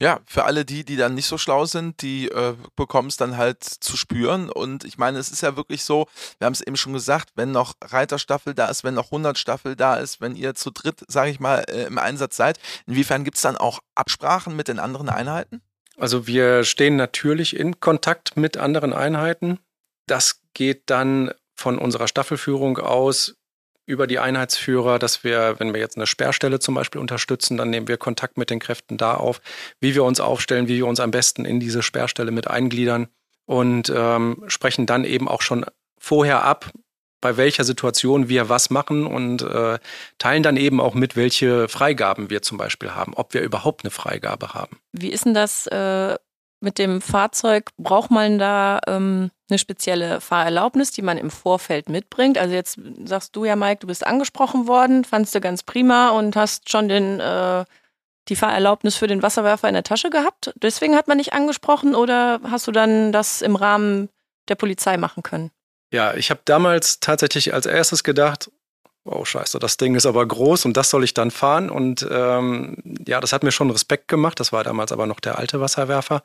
Ja, 0.04 0.20
für 0.26 0.44
alle 0.44 0.66
die, 0.66 0.84
die 0.84 0.96
dann 0.96 1.14
nicht 1.14 1.24
so 1.24 1.38
schlau 1.38 1.64
sind, 1.64 2.02
die 2.02 2.28
äh, 2.28 2.54
bekommen 2.76 3.08
es 3.08 3.16
dann 3.16 3.38
halt 3.38 3.64
zu 3.64 3.96
spüren. 3.96 4.50
Und 4.50 4.84
ich 4.84 4.98
meine, 4.98 5.18
es 5.18 5.30
ist 5.30 5.40
ja 5.40 5.56
wirklich 5.56 5.82
so, 5.82 6.08
wir 6.36 6.44
haben 6.44 6.52
es 6.52 6.60
eben 6.60 6.76
schon 6.76 6.92
gesagt, 6.92 7.30
wenn 7.36 7.52
noch 7.52 7.72
Reiterstaffel 7.82 8.52
da 8.52 8.66
ist, 8.66 8.84
wenn 8.84 8.92
noch 8.92 9.06
100 9.06 9.38
Staffel 9.38 9.76
da 9.76 9.96
ist, 9.96 10.20
wenn 10.20 10.36
ihr 10.36 10.54
zu 10.54 10.70
dritt, 10.72 11.06
sage 11.08 11.30
ich 11.30 11.40
mal, 11.40 11.64
äh, 11.70 11.84
im 11.84 11.96
Einsatz 11.96 12.36
seid, 12.36 12.60
inwiefern 12.86 13.24
gibt 13.24 13.38
es 13.38 13.42
dann 13.44 13.56
auch 13.56 13.80
Absprachen 13.94 14.54
mit 14.54 14.68
den 14.68 14.78
anderen 14.78 15.08
Einheiten? 15.08 15.62
Also 15.96 16.26
wir 16.26 16.64
stehen 16.64 16.96
natürlich 16.96 17.56
in 17.56 17.80
Kontakt 17.80 18.36
mit 18.36 18.58
anderen 18.58 18.92
Einheiten. 18.92 19.58
Das 20.06 20.42
geht 20.52 20.90
dann 20.90 21.30
von 21.54 21.78
unserer 21.78 22.08
Staffelführung 22.08 22.76
aus 22.76 23.36
über 23.86 24.06
die 24.06 24.18
Einheitsführer, 24.18 24.98
dass 24.98 25.24
wir, 25.24 25.56
wenn 25.58 25.74
wir 25.74 25.80
jetzt 25.80 25.96
eine 25.96 26.06
Sperrstelle 26.06 26.58
zum 26.58 26.74
Beispiel 26.74 27.00
unterstützen, 27.00 27.56
dann 27.56 27.70
nehmen 27.70 27.88
wir 27.88 27.96
Kontakt 27.96 28.38
mit 28.38 28.50
den 28.50 28.60
Kräften 28.60 28.96
da 28.96 29.14
auf, 29.14 29.40
wie 29.80 29.94
wir 29.94 30.04
uns 30.04 30.20
aufstellen, 30.20 30.68
wie 30.68 30.76
wir 30.76 30.86
uns 30.86 31.00
am 31.00 31.10
besten 31.10 31.44
in 31.44 31.60
diese 31.60 31.82
Sperrstelle 31.82 32.30
mit 32.30 32.48
eingliedern 32.48 33.08
und 33.46 33.92
ähm, 33.94 34.44
sprechen 34.46 34.86
dann 34.86 35.04
eben 35.04 35.28
auch 35.28 35.42
schon 35.42 35.66
vorher 35.98 36.44
ab, 36.44 36.70
bei 37.20 37.38
welcher 37.38 37.64
Situation 37.64 38.28
wir 38.28 38.50
was 38.50 38.68
machen 38.68 39.06
und 39.06 39.40
äh, 39.40 39.78
teilen 40.18 40.42
dann 40.42 40.58
eben 40.58 40.78
auch 40.78 40.94
mit, 40.94 41.16
welche 41.16 41.68
Freigaben 41.68 42.28
wir 42.28 42.42
zum 42.42 42.58
Beispiel 42.58 42.90
haben, 42.90 43.14
ob 43.14 43.32
wir 43.32 43.40
überhaupt 43.40 43.82
eine 43.82 43.90
Freigabe 43.90 44.52
haben. 44.52 44.78
Wie 44.92 45.08
ist 45.08 45.24
denn 45.24 45.32
das 45.32 45.66
äh, 45.68 46.16
mit 46.64 46.78
dem 46.78 47.00
Fahrzeug? 47.00 47.70
Braucht 47.78 48.10
man 48.10 48.38
da 48.38 48.80
ähm, 48.86 49.30
eine 49.48 49.58
spezielle 49.58 50.20
Fahrerlaubnis, 50.20 50.90
die 50.90 51.02
man 51.02 51.18
im 51.18 51.30
Vorfeld 51.30 51.88
mitbringt. 51.88 52.38
Also 52.38 52.54
jetzt 52.54 52.78
sagst 53.04 53.36
du 53.36 53.44
ja, 53.44 53.56
Mike, 53.56 53.80
du 53.80 53.86
bist 53.86 54.06
angesprochen 54.06 54.66
worden, 54.66 55.04
fandst 55.04 55.34
du 55.34 55.40
ganz 55.40 55.62
prima 55.62 56.10
und 56.10 56.34
hast 56.34 56.70
schon 56.70 56.88
den, 56.88 57.20
äh, 57.20 57.64
die 58.28 58.36
Fahrerlaubnis 58.36 58.96
für 58.96 59.06
den 59.06 59.22
Wasserwerfer 59.22 59.68
in 59.68 59.74
der 59.74 59.82
Tasche 59.82 60.10
gehabt. 60.10 60.52
Deswegen 60.56 60.96
hat 60.96 61.08
man 61.08 61.18
dich 61.18 61.32
angesprochen 61.32 61.94
oder 61.94 62.40
hast 62.50 62.66
du 62.66 62.72
dann 62.72 63.12
das 63.12 63.42
im 63.42 63.56
Rahmen 63.56 64.08
der 64.48 64.54
Polizei 64.54 64.96
machen 64.96 65.22
können? 65.22 65.50
Ja, 65.92 66.14
ich 66.14 66.30
habe 66.30 66.40
damals 66.44 67.00
tatsächlich 67.00 67.54
als 67.54 67.66
erstes 67.66 68.02
gedacht, 68.02 68.50
oh 69.04 69.24
scheiße, 69.24 69.58
das 69.58 69.76
Ding 69.76 69.94
ist 69.94 70.06
aber 70.06 70.26
groß 70.26 70.64
und 70.64 70.76
das 70.76 70.90
soll 70.90 71.04
ich 71.04 71.14
dann 71.14 71.30
fahren. 71.30 71.70
Und 71.70 72.06
ähm, 72.10 72.76
ja, 73.06 73.20
das 73.20 73.32
hat 73.32 73.42
mir 73.42 73.52
schon 73.52 73.70
Respekt 73.70 74.08
gemacht. 74.08 74.40
Das 74.40 74.52
war 74.52 74.64
damals 74.64 74.92
aber 74.92 75.06
noch 75.06 75.20
der 75.20 75.38
alte 75.38 75.60
Wasserwerfer. 75.60 76.22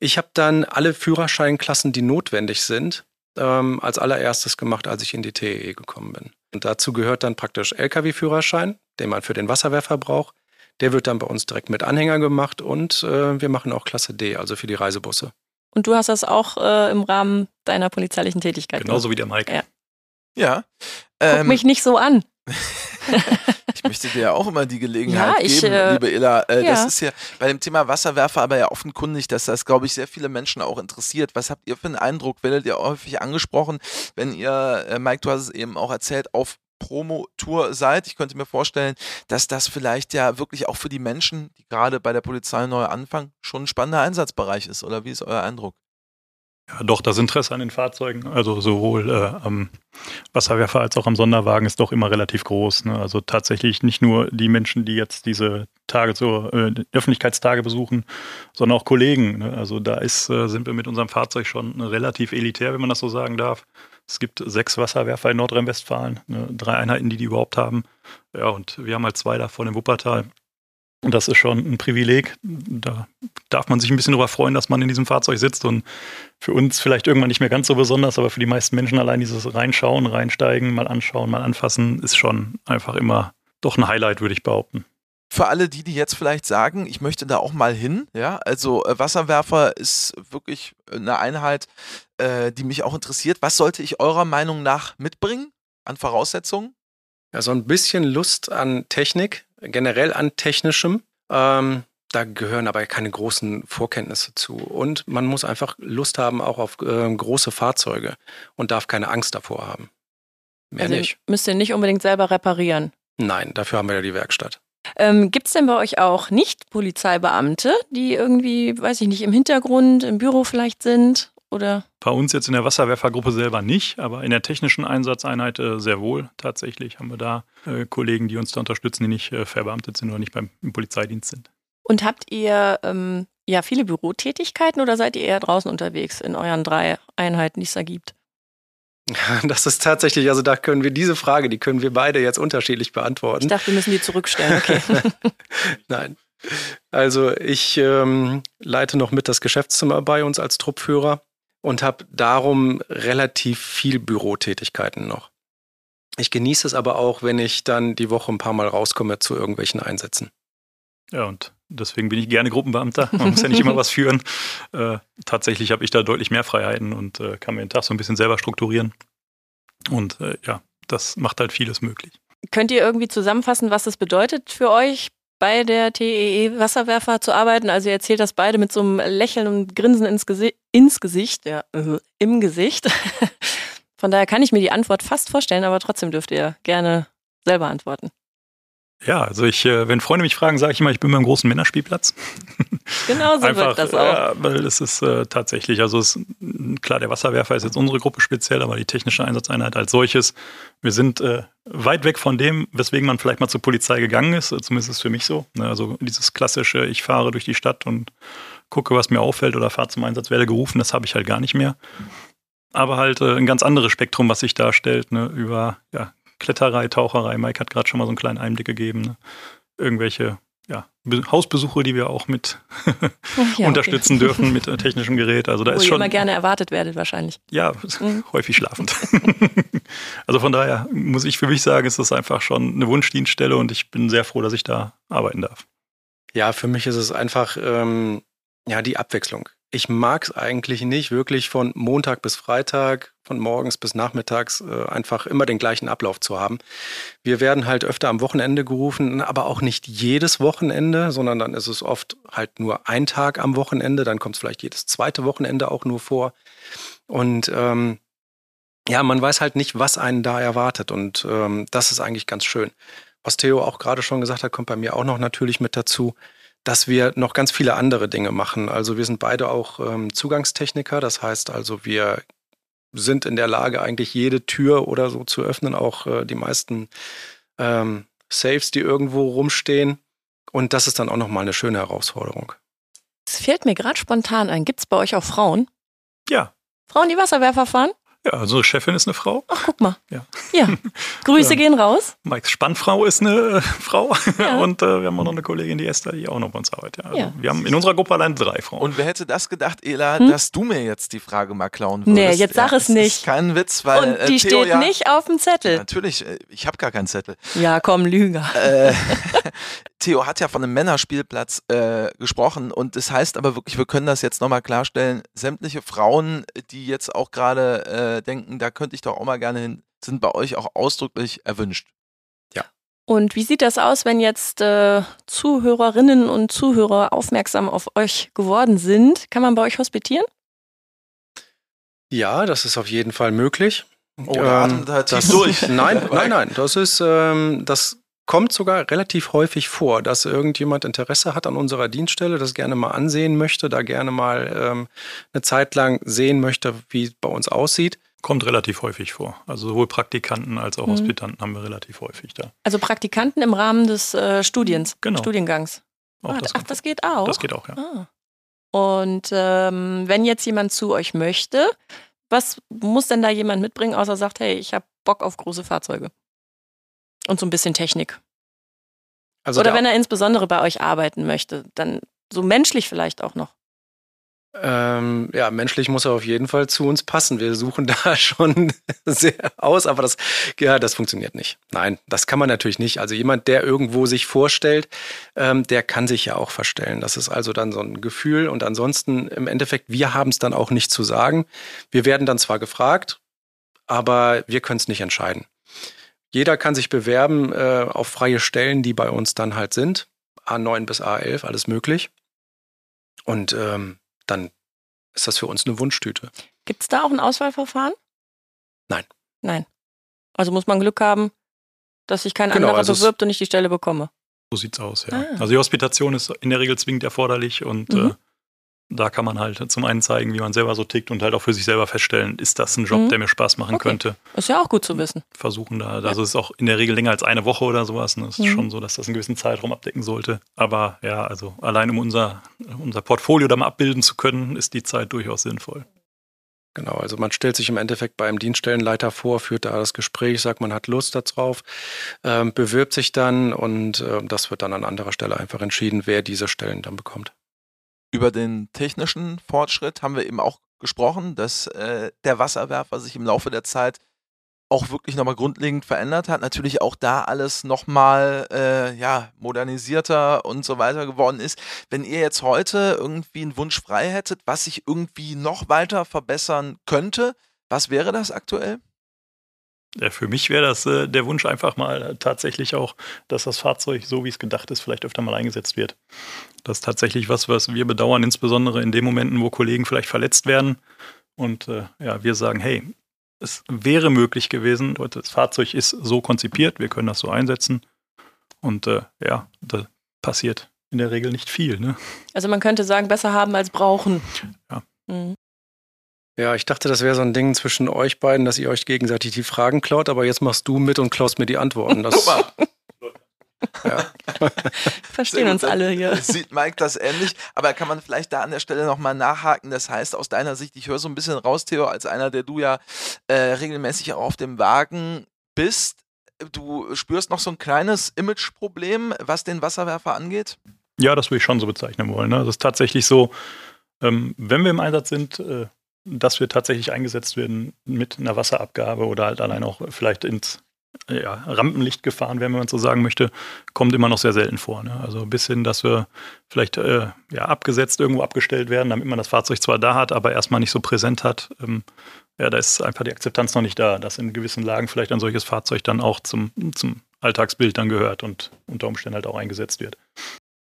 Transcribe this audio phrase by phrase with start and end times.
[0.00, 3.04] Ich habe dann alle Führerscheinklassen, die notwendig sind,
[3.36, 6.30] ähm, als allererstes gemacht, als ich in die TEE gekommen bin.
[6.54, 10.34] Und dazu gehört dann praktisch Lkw-Führerschein, den man für den Wasserwerfer braucht.
[10.80, 14.14] Der wird dann bei uns direkt mit Anhänger gemacht und äh, wir machen auch Klasse
[14.14, 15.32] D, also für die Reisebusse.
[15.70, 19.12] Und du hast das auch äh, im Rahmen deiner polizeilichen Tätigkeit Genauso gemacht.
[19.12, 19.52] wie der Mike.
[19.52, 19.62] Ja.
[20.38, 20.64] Ja.
[21.20, 22.24] Guck Ähm, mich nicht so an.
[23.74, 26.42] ich möchte dir ja auch immer die Gelegenheit Ja, ich, geben, äh, liebe Illa.
[26.42, 26.86] Äh, Das ja.
[26.86, 30.28] ist ja bei dem Thema Wasserwerfer aber ja offenkundig, dass das, glaube ich, sehr viele
[30.28, 31.32] Menschen auch interessiert.
[31.34, 32.42] Was habt ihr für einen Eindruck?
[32.42, 33.78] Werdet ihr häufig angesprochen,
[34.16, 38.06] wenn ihr, äh, Mike, du hast es eben auch erzählt, auf Promotour seid?
[38.06, 38.94] Ich könnte mir vorstellen,
[39.26, 42.84] dass das vielleicht ja wirklich auch für die Menschen, die gerade bei der Polizei neu
[42.84, 44.84] anfangen, schon ein spannender Einsatzbereich ist.
[44.84, 45.74] Oder wie ist euer Eindruck?
[46.68, 49.70] Ja, doch, das Interesse an den Fahrzeugen, also sowohl äh, am
[50.34, 52.84] Wasserwerfer als auch am Sonderwagen ist doch immer relativ groß.
[52.84, 52.98] Ne?
[52.98, 58.04] Also tatsächlich nicht nur die Menschen, die jetzt diese Tage zur äh, Öffentlichkeitstage besuchen,
[58.52, 59.38] sondern auch Kollegen.
[59.38, 59.56] Ne?
[59.56, 62.98] Also da ist, äh, sind wir mit unserem Fahrzeug schon relativ elitär, wenn man das
[62.98, 63.64] so sagen darf.
[64.06, 66.48] Es gibt sechs Wasserwerfer in Nordrhein-Westfalen, ne?
[66.50, 67.84] drei Einheiten, die die überhaupt haben.
[68.34, 70.24] Ja, und wir haben halt zwei davon im Wuppertal.
[71.04, 72.34] Und das ist schon ein Privileg.
[72.42, 73.06] Da
[73.50, 75.84] darf man sich ein bisschen darüber freuen, dass man in diesem Fahrzeug sitzt und
[76.40, 79.20] für uns vielleicht irgendwann nicht mehr ganz so besonders, aber für die meisten Menschen allein
[79.20, 84.32] dieses Reinschauen, Reinsteigen, mal anschauen, mal anfassen, ist schon einfach immer doch ein Highlight, würde
[84.32, 84.84] ich behaupten.
[85.30, 88.84] Für alle die, die jetzt vielleicht sagen, ich möchte da auch mal hin, ja, also
[88.86, 91.66] äh, Wasserwerfer ist wirklich eine Einheit,
[92.16, 93.38] äh, die mich auch interessiert.
[93.40, 95.52] Was sollte ich eurer Meinung nach mitbringen
[95.84, 96.74] an Voraussetzungen?
[97.34, 101.02] Ja, so ein bisschen Lust an Technik, generell an Technischem.
[101.30, 104.56] Ähm, da gehören aber keine großen Vorkenntnisse zu.
[104.56, 108.14] Und man muss einfach Lust haben auch auf äh, große Fahrzeuge
[108.56, 109.90] und darf keine Angst davor haben.
[110.70, 111.18] Mehr also nicht.
[111.28, 112.92] müsst ihr nicht unbedingt selber reparieren.
[113.18, 114.60] Nein, dafür haben wir ja die Werkstatt.
[114.96, 120.02] Ähm, Gibt es denn bei euch auch Nicht-Polizeibeamte, die irgendwie, weiß ich nicht, im Hintergrund,
[120.02, 121.32] im Büro vielleicht sind?
[121.50, 121.84] Oder?
[122.00, 126.00] Bei uns jetzt in der Wasserwerfergruppe selber nicht, aber in der technischen Einsatzeinheit äh, sehr
[126.00, 126.28] wohl.
[126.36, 130.10] Tatsächlich haben wir da äh, Kollegen, die uns da unterstützen, die nicht äh, verbeamtet sind
[130.10, 131.50] oder nicht beim im Polizeidienst sind.
[131.82, 136.64] Und habt ihr ähm, ja viele Bürotätigkeiten oder seid ihr eher draußen unterwegs in euren
[136.64, 138.14] drei Einheiten, die es da gibt?
[139.44, 142.88] Das ist tatsächlich, also da können wir diese Frage, die können wir beide jetzt unterschiedlich
[142.88, 143.48] Ich beantworten.
[143.48, 144.58] dachte, wir müssen die zurückstellen.
[144.58, 144.80] Okay.
[145.88, 146.16] Nein.
[146.90, 151.22] Also ich ähm, leite noch mit das Geschäftszimmer bei uns als Truppführer
[151.60, 155.30] und habe darum relativ viel Bürotätigkeiten noch.
[156.16, 159.36] Ich genieße es aber auch, wenn ich dann die Woche ein paar Mal rauskomme zu
[159.36, 160.30] irgendwelchen Einsätzen.
[161.10, 163.08] Ja, und deswegen bin ich gerne Gruppenbeamter.
[163.12, 164.22] Man muss ja nicht immer was führen.
[164.72, 167.94] Äh, tatsächlich habe ich da deutlich mehr Freiheiten und äh, kann mir den Tag so
[167.94, 168.92] ein bisschen selber strukturieren.
[169.90, 172.12] Und äh, ja, das macht halt vieles möglich.
[172.50, 177.70] Könnt ihr irgendwie zusammenfassen, was es bedeutet für euch, bei der TEE Wasserwerfer zu arbeiten?
[177.70, 181.46] Also ihr erzählt das beide mit so einem Lächeln und Grinsen ins, Gesi ins Gesicht,
[181.46, 182.88] ja, äh, im Gesicht.
[183.96, 187.06] Von daher kann ich mir die Antwort fast vorstellen, aber trotzdem dürft ihr gerne
[187.44, 188.10] selber antworten.
[189.06, 191.48] Ja, also ich, äh, wenn Freunde mich fragen, sage ich immer, ich bin beim großen
[191.48, 192.14] Männerspielplatz.
[193.06, 193.98] Genau so wird das auch.
[193.98, 196.18] Ja, weil es ist äh, tatsächlich, also es,
[196.80, 200.32] klar, der Wasserwerfer ist jetzt unsere Gruppe speziell, aber die technische Einsatzeinheit als solches,
[200.80, 204.52] wir sind äh, weit weg von dem, weswegen man vielleicht mal zur Polizei gegangen ist,
[204.52, 205.44] äh, zumindest ist es für mich so.
[205.54, 205.68] Ne?
[205.68, 208.10] Also dieses klassische, ich fahre durch die Stadt und
[208.70, 211.40] gucke, was mir auffällt oder fahre zum Einsatz, werde gerufen, das habe ich halt gar
[211.40, 211.76] nicht mehr.
[212.72, 215.26] Aber halt äh, ein ganz anderes Spektrum, was sich darstellt, ne?
[215.26, 217.38] über ja, Kletterei, Taucherei.
[217.38, 219.00] Mike hat gerade schon mal so einen kleinen Einblick gegeben.
[219.02, 219.16] Ne?
[219.76, 222.58] Irgendwelche ja, Be Hausbesuche, die wir auch mit
[223.56, 224.26] Ja, unterstützen okay.
[224.26, 225.48] dürfen mit äh, technischem Gerät.
[225.48, 227.40] Also da Wo ist ihr schon immer gerne erwartet werdet wahrscheinlich.
[227.50, 228.22] ja Mhm.
[228.32, 228.94] häufig schlafend.
[230.26, 233.72] also von daher muss ich für mich sagen, ist das einfach schon eine Wunschdienststelle und
[233.72, 235.66] ich bin sehr froh, dass ich da arbeiten darf.
[236.34, 238.22] Ja, für mich ist es einfach ähm,
[238.68, 239.48] ja die Abwechslung.
[239.70, 244.86] Ich mag es eigentlich nicht, wirklich von Montag bis Freitag, von morgens bis nachmittags äh,
[244.86, 246.58] einfach immer den gleichen Ablauf zu haben.
[247.22, 251.66] Wir werden halt öfter am Wochenende gerufen, aber auch nicht jedes Wochenende, sondern dann ist
[251.66, 255.70] es oft halt nur ein Tag am Wochenende, dann kommt es vielleicht jedes zweite Wochenende
[255.70, 256.32] auch nur vor.
[257.06, 257.98] Und ähm,
[258.88, 260.90] ja, man weiß halt nicht, was einen da erwartet.
[260.90, 262.70] Und ähm, das ist eigentlich ganz schön.
[263.22, 266.14] Was Theo auch gerade schon gesagt hat, kommt bei mir auch noch natürlich mit dazu
[266.68, 268.68] dass wir noch ganz viele andere Dinge machen.
[268.68, 272.22] Also wir sind beide auch ähm, Zugangstechniker, das heißt also, wir
[272.92, 276.90] sind in der Lage, eigentlich jede Tür oder so zu öffnen, auch äh, die meisten
[277.56, 279.96] ähm, Safes, die irgendwo rumstehen.
[280.52, 282.52] Und das ist dann auch nochmal eine schöne Herausforderung.
[283.26, 284.66] Es fällt mir gerade spontan ein.
[284.66, 285.70] Gibt es bei euch auch Frauen?
[286.28, 286.52] Ja,
[286.86, 287.92] Frauen, die Wasserwerfer fahren?
[288.26, 289.44] Ja, unsere Chefin ist eine Frau.
[289.48, 289.96] Ach, guck mal.
[290.10, 290.26] Ja.
[290.52, 290.68] Ja.
[291.24, 292.16] Grüße gehen raus.
[292.24, 294.14] Mikes Spannfrau ist eine äh, Frau.
[294.38, 294.56] Ja.
[294.58, 296.72] Und äh, wir haben auch noch eine Kollegin, die Esther, die auch noch bei uns
[296.72, 297.04] arbeitet.
[297.04, 297.32] Ja, Also Ja.
[297.38, 298.82] Wir haben in unserer Gruppe allein drei Frauen.
[298.82, 302.18] Und wer hätte das gedacht, Ela, dass du mir jetzt die Frage mal klauen würdest?
[302.18, 302.30] Hm?
[302.30, 303.24] Nee, jetzt sag es Ist nicht.
[303.24, 305.76] kein Witz, weil Und äh, die Theo steht ja, nicht auf dem Zettel.
[305.78, 307.36] Natürlich, äh, ich habe gar keinen Zettel.
[307.54, 308.44] Ja, komm, Lüger.
[308.54, 308.92] Äh,
[309.98, 314.06] Theo hat ja von einem Männerspielplatz äh, gesprochen und das heißt aber wirklich, wir können
[314.06, 317.84] das jetzt nochmal klarstellen, sämtliche Frauen, die jetzt auch gerade
[318.16, 321.44] äh, denken, da könnte ich doch auch mal gerne hin, sind bei euch auch ausdrücklich
[321.44, 321.88] erwünscht.
[323.08, 328.76] Und wie sieht das aus, wenn jetzt äh, Zuhörerinnen und Zuhörer aufmerksam auf euch geworden
[328.76, 329.30] sind?
[329.30, 330.26] Kann man bei euch hospitieren?
[332.12, 333.86] Ja, das ist auf jeden Fall möglich.
[334.26, 335.62] Oh, da atmet er tief das, durch.
[335.68, 336.50] Nein, nein, nein.
[336.54, 341.88] Das ist, ähm, das kommt sogar relativ häufig vor, dass irgendjemand Interesse hat an unserer
[341.88, 344.88] Dienststelle, das gerne mal ansehen möchte, da gerne mal ähm,
[345.32, 347.98] eine Zeit lang sehen möchte, wie es bei uns aussieht.
[348.20, 349.34] Kommt relativ häufig vor.
[349.46, 350.92] Also sowohl Praktikanten als auch Mhm.
[350.92, 352.52] Hospitanten haben wir relativ häufig da.
[352.64, 355.18] Also Praktikanten im Rahmen des äh, Studiens, Genau.
[355.18, 355.82] Studiengangs.
[356.22, 357.26] Auch ah, das, ach, das geht auch.
[357.26, 357.76] das geht auch, ja.
[357.78, 358.08] Ah.
[358.70, 361.70] Und ähm, wenn jetzt jemand zu euch möchte,
[362.28, 366.10] was muss denn da jemand mitbringen, außer sagt, hey, ich habe Bock auf große Fahrzeuge?
[367.28, 368.18] Und so ein bisschen Technik.
[369.44, 372.00] Also Oder der- wenn er insbesondere bei euch arbeiten möchte, dann
[372.32, 373.54] so menschlich vielleicht auch noch.
[374.60, 377.38] Ähm, ja, menschlich muss er auf jeden Fall zu uns passen.
[377.38, 378.72] Wir suchen da schon
[379.04, 380.16] sehr aus, aber das,
[380.58, 381.58] ja, das funktioniert nicht.
[381.70, 382.98] Nein, das kann man natürlich nicht.
[382.98, 384.88] Also jemand, der irgendwo sich vorstellt,
[385.36, 387.00] ähm, der kann sich ja auch verstellen.
[387.02, 388.48] Das ist also dann so ein Gefühl.
[388.48, 391.44] Und ansonsten im Endeffekt, wir haben es dann auch nicht zu sagen.
[391.90, 393.20] Wir werden dann zwar gefragt,
[393.86, 395.44] aber wir können es nicht entscheiden.
[396.32, 400.08] Jeder kann sich bewerben äh, auf freie Stellen, die bei uns dann halt sind.
[400.44, 402.10] A9 bis A11, alles möglich.
[403.24, 404.50] Und ähm, dann
[405.14, 406.30] ist das für uns eine Wunschtüte.
[406.64, 407.92] Gibt es da auch ein Auswahlverfahren?
[408.88, 409.04] Nein.
[409.42, 409.66] Nein.
[410.34, 411.32] Also muss man Glück haben,
[412.06, 414.10] dass sich kein Genau, anderer also bewirbt und ich die Stelle bekomme.
[414.52, 415.18] So sieht's aus, ja.
[415.18, 415.26] Ah.
[415.40, 418.10] Also die Hospitation ist in der Regel zwingend erforderlich und Mhm.
[418.10, 418.14] äh,
[418.90, 421.42] da kann man halt zum einen zeigen, wie man selber so tickt und halt auch
[421.42, 423.08] für sich selber feststellen, ist das ein Job, Mhm.
[423.10, 423.88] der mir Spaß machen Okay.
[423.90, 424.16] könnte.
[424.34, 425.22] Ist ja auch gut zu wissen.
[425.36, 428.16] Versuchen da, also es ist auch in der Regel länger als eine Woche oder sowas.
[428.16, 428.26] Ne?
[428.26, 428.50] Es ist Mhm.
[428.50, 430.40] schon so, dass das einen gewissen Zeitraum abdecken sollte.
[430.56, 432.42] Aber ja, also allein um unser,
[432.78, 435.84] unser Portfolio da mal abbilden zu können, ist die Zeit durchaus sinnvoll.
[436.74, 440.60] Genau, also man stellt sich im Endeffekt beim Dienststellenleiter vor, führt da das Gespräch, sagt,
[440.60, 441.62] man hat Lust darauf,
[442.22, 446.22] ähm, bewirbt sich dann und ähm, das wird dann an anderer Stelle einfach entschieden, wer
[446.22, 447.32] diese Stellen dann bekommt.
[448.10, 453.24] Über den technischen Fortschritt haben wir eben auch gesprochen, dass äh, der Wasserwerfer sich im
[453.24, 453.98] Laufe der Zeit
[454.70, 456.40] auch wirklich nochmal grundlegend verändert hat.
[456.40, 461.58] Natürlich auch da alles nochmal äh, ja, modernisierter und so weiter geworden ist.
[461.90, 466.76] Wenn ihr jetzt heute irgendwie einen Wunsch frei hättet, was sich irgendwie noch weiter verbessern
[466.86, 467.34] könnte,
[467.70, 468.78] was wäre das aktuell?
[469.96, 472.94] Ja, für mich wäre das äh, der Wunsch einfach mal äh, tatsächlich auch,
[473.26, 475.96] dass das Fahrzeug, so wie es gedacht ist, vielleicht öfter mal eingesetzt wird.
[476.62, 480.46] Das ist tatsächlich was, was wir bedauern, insbesondere in den Momenten, wo Kollegen vielleicht verletzt
[480.46, 480.76] werden.
[481.36, 482.82] Und äh, ja, wir sagen, hey,
[483.40, 487.82] es wäre möglich gewesen, das Fahrzeug ist so konzipiert, wir können das so einsetzen.
[488.60, 489.86] Und äh, ja, da
[490.22, 491.78] passiert in der Regel nicht viel.
[491.78, 491.96] Ne?
[492.34, 494.20] Also man könnte sagen, besser haben als brauchen.
[494.70, 494.82] Ja.
[495.06, 495.34] Mhm.
[496.38, 499.32] Ja, ich dachte, das wäre so ein Ding zwischen euch beiden, dass ihr euch gegenseitig
[499.32, 502.04] die Fragen klaut, aber jetzt machst du mit und klaust mir die Antworten.
[502.04, 502.26] Das,
[503.84, 504.06] ja.
[505.12, 506.14] Verstehen uns alle hier.
[506.14, 507.34] Sieht Mike das ähnlich?
[507.56, 509.72] Aber kann man vielleicht da an der Stelle nochmal nachhaken?
[509.72, 512.44] Das heißt, aus deiner Sicht, ich höre so ein bisschen raus, Theo, als einer, der
[512.44, 512.78] du ja
[513.26, 516.04] äh, regelmäßig auch auf dem Wagen bist,
[516.52, 520.56] du spürst noch so ein kleines Imageproblem, was den Wasserwerfer angeht?
[521.00, 522.30] Ja, das würde ich schon so bezeichnen wollen.
[522.30, 522.38] Ne?
[522.38, 523.32] Das ist tatsächlich so,
[524.00, 525.66] ähm, wenn wir im Einsatz sind, äh,
[526.10, 530.62] dass wir tatsächlich eingesetzt werden mit einer Wasserabgabe oder halt allein auch vielleicht ins
[531.08, 533.30] ja, Rampenlicht gefahren werden, wenn man so sagen möchte,
[533.72, 534.82] kommt immer noch sehr selten vor.
[534.82, 534.98] Ne?
[535.02, 536.06] Also bis hin, dass wir
[536.48, 540.32] vielleicht äh, ja, abgesetzt irgendwo abgestellt werden, damit man das Fahrzeug zwar da hat, aber
[540.32, 541.50] erstmal nicht so präsent hat.
[541.62, 541.82] Ähm,
[542.38, 545.20] ja, da ist einfach die Akzeptanz noch nicht da, dass in gewissen Lagen vielleicht ein
[545.20, 549.80] solches Fahrzeug dann auch zum, zum Alltagsbild dann gehört und unter Umständen halt auch eingesetzt
[549.80, 549.96] wird.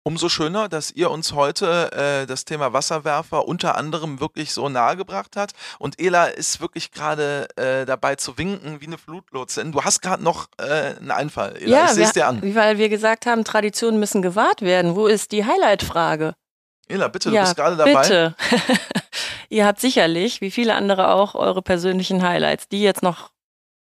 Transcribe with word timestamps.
Umso 0.05 0.29
schöner, 0.29 0.69
dass 0.69 0.91
ihr 0.91 1.13
uns 1.13 1.33
heute 1.33 1.93
äh, 1.93 2.27
das 2.27 2.45
Thema 2.45 2.73
Wasserwerfer 2.73 3.47
unter 3.47 3.77
anderem 3.77 4.19
wirklich 4.19 4.53
so 4.53 4.69
nahegebracht 4.69 5.37
habt. 5.37 5.53
Und 5.79 6.01
Ela 6.01 6.27
ist 6.27 6.61
wirklich 6.61 6.91
gerade 6.91 7.47
äh, 7.57 7.87
dabei 7.87 8.17
zu 8.17 8.37
winken 8.37 8.81
wie 8.81 8.87
eine 8.87 8.99
Flutlotsin. 8.99 9.71
Du 9.71 9.83
hast 9.83 10.03
gerade 10.03 10.25
noch 10.25 10.49
äh, 10.59 10.97
einen 10.97 11.13
Einfall, 11.13 11.57
Ela. 11.57 11.85
ich 11.85 11.91
sehe 11.93 12.05
es 12.05 12.13
dir 12.13 12.27
an. 12.27 12.43
weil 12.55 12.79
wir 12.79 12.89
gesagt 12.89 13.27
haben, 13.27 13.45
Traditionen 13.45 14.01
müssen 14.01 14.23
gewahrt 14.23 14.63
werden. 14.63 14.97
Wo 14.97 15.07
ist 15.07 15.31
die 15.31 15.45
Highlight-Frage? 15.45 16.35
Ela, 16.89 17.07
bitte, 17.07 17.29
du 17.29 17.37
ja, 17.37 17.43
bist 17.43 17.57
gerade 17.57 17.77
dabei. 17.77 18.03
bitte. 18.03 18.35
Ihr 19.51 19.67
habt 19.67 19.81
sicherlich, 19.81 20.41
wie 20.41 20.51
viele 20.51 20.75
andere 20.75 21.13
auch, 21.13 21.37
eure 21.37 21.63
persönlichen 21.63 22.23
Highlights, 22.23 22.69
die 22.69 22.83
jetzt 22.83 23.03
noch, 23.03 23.31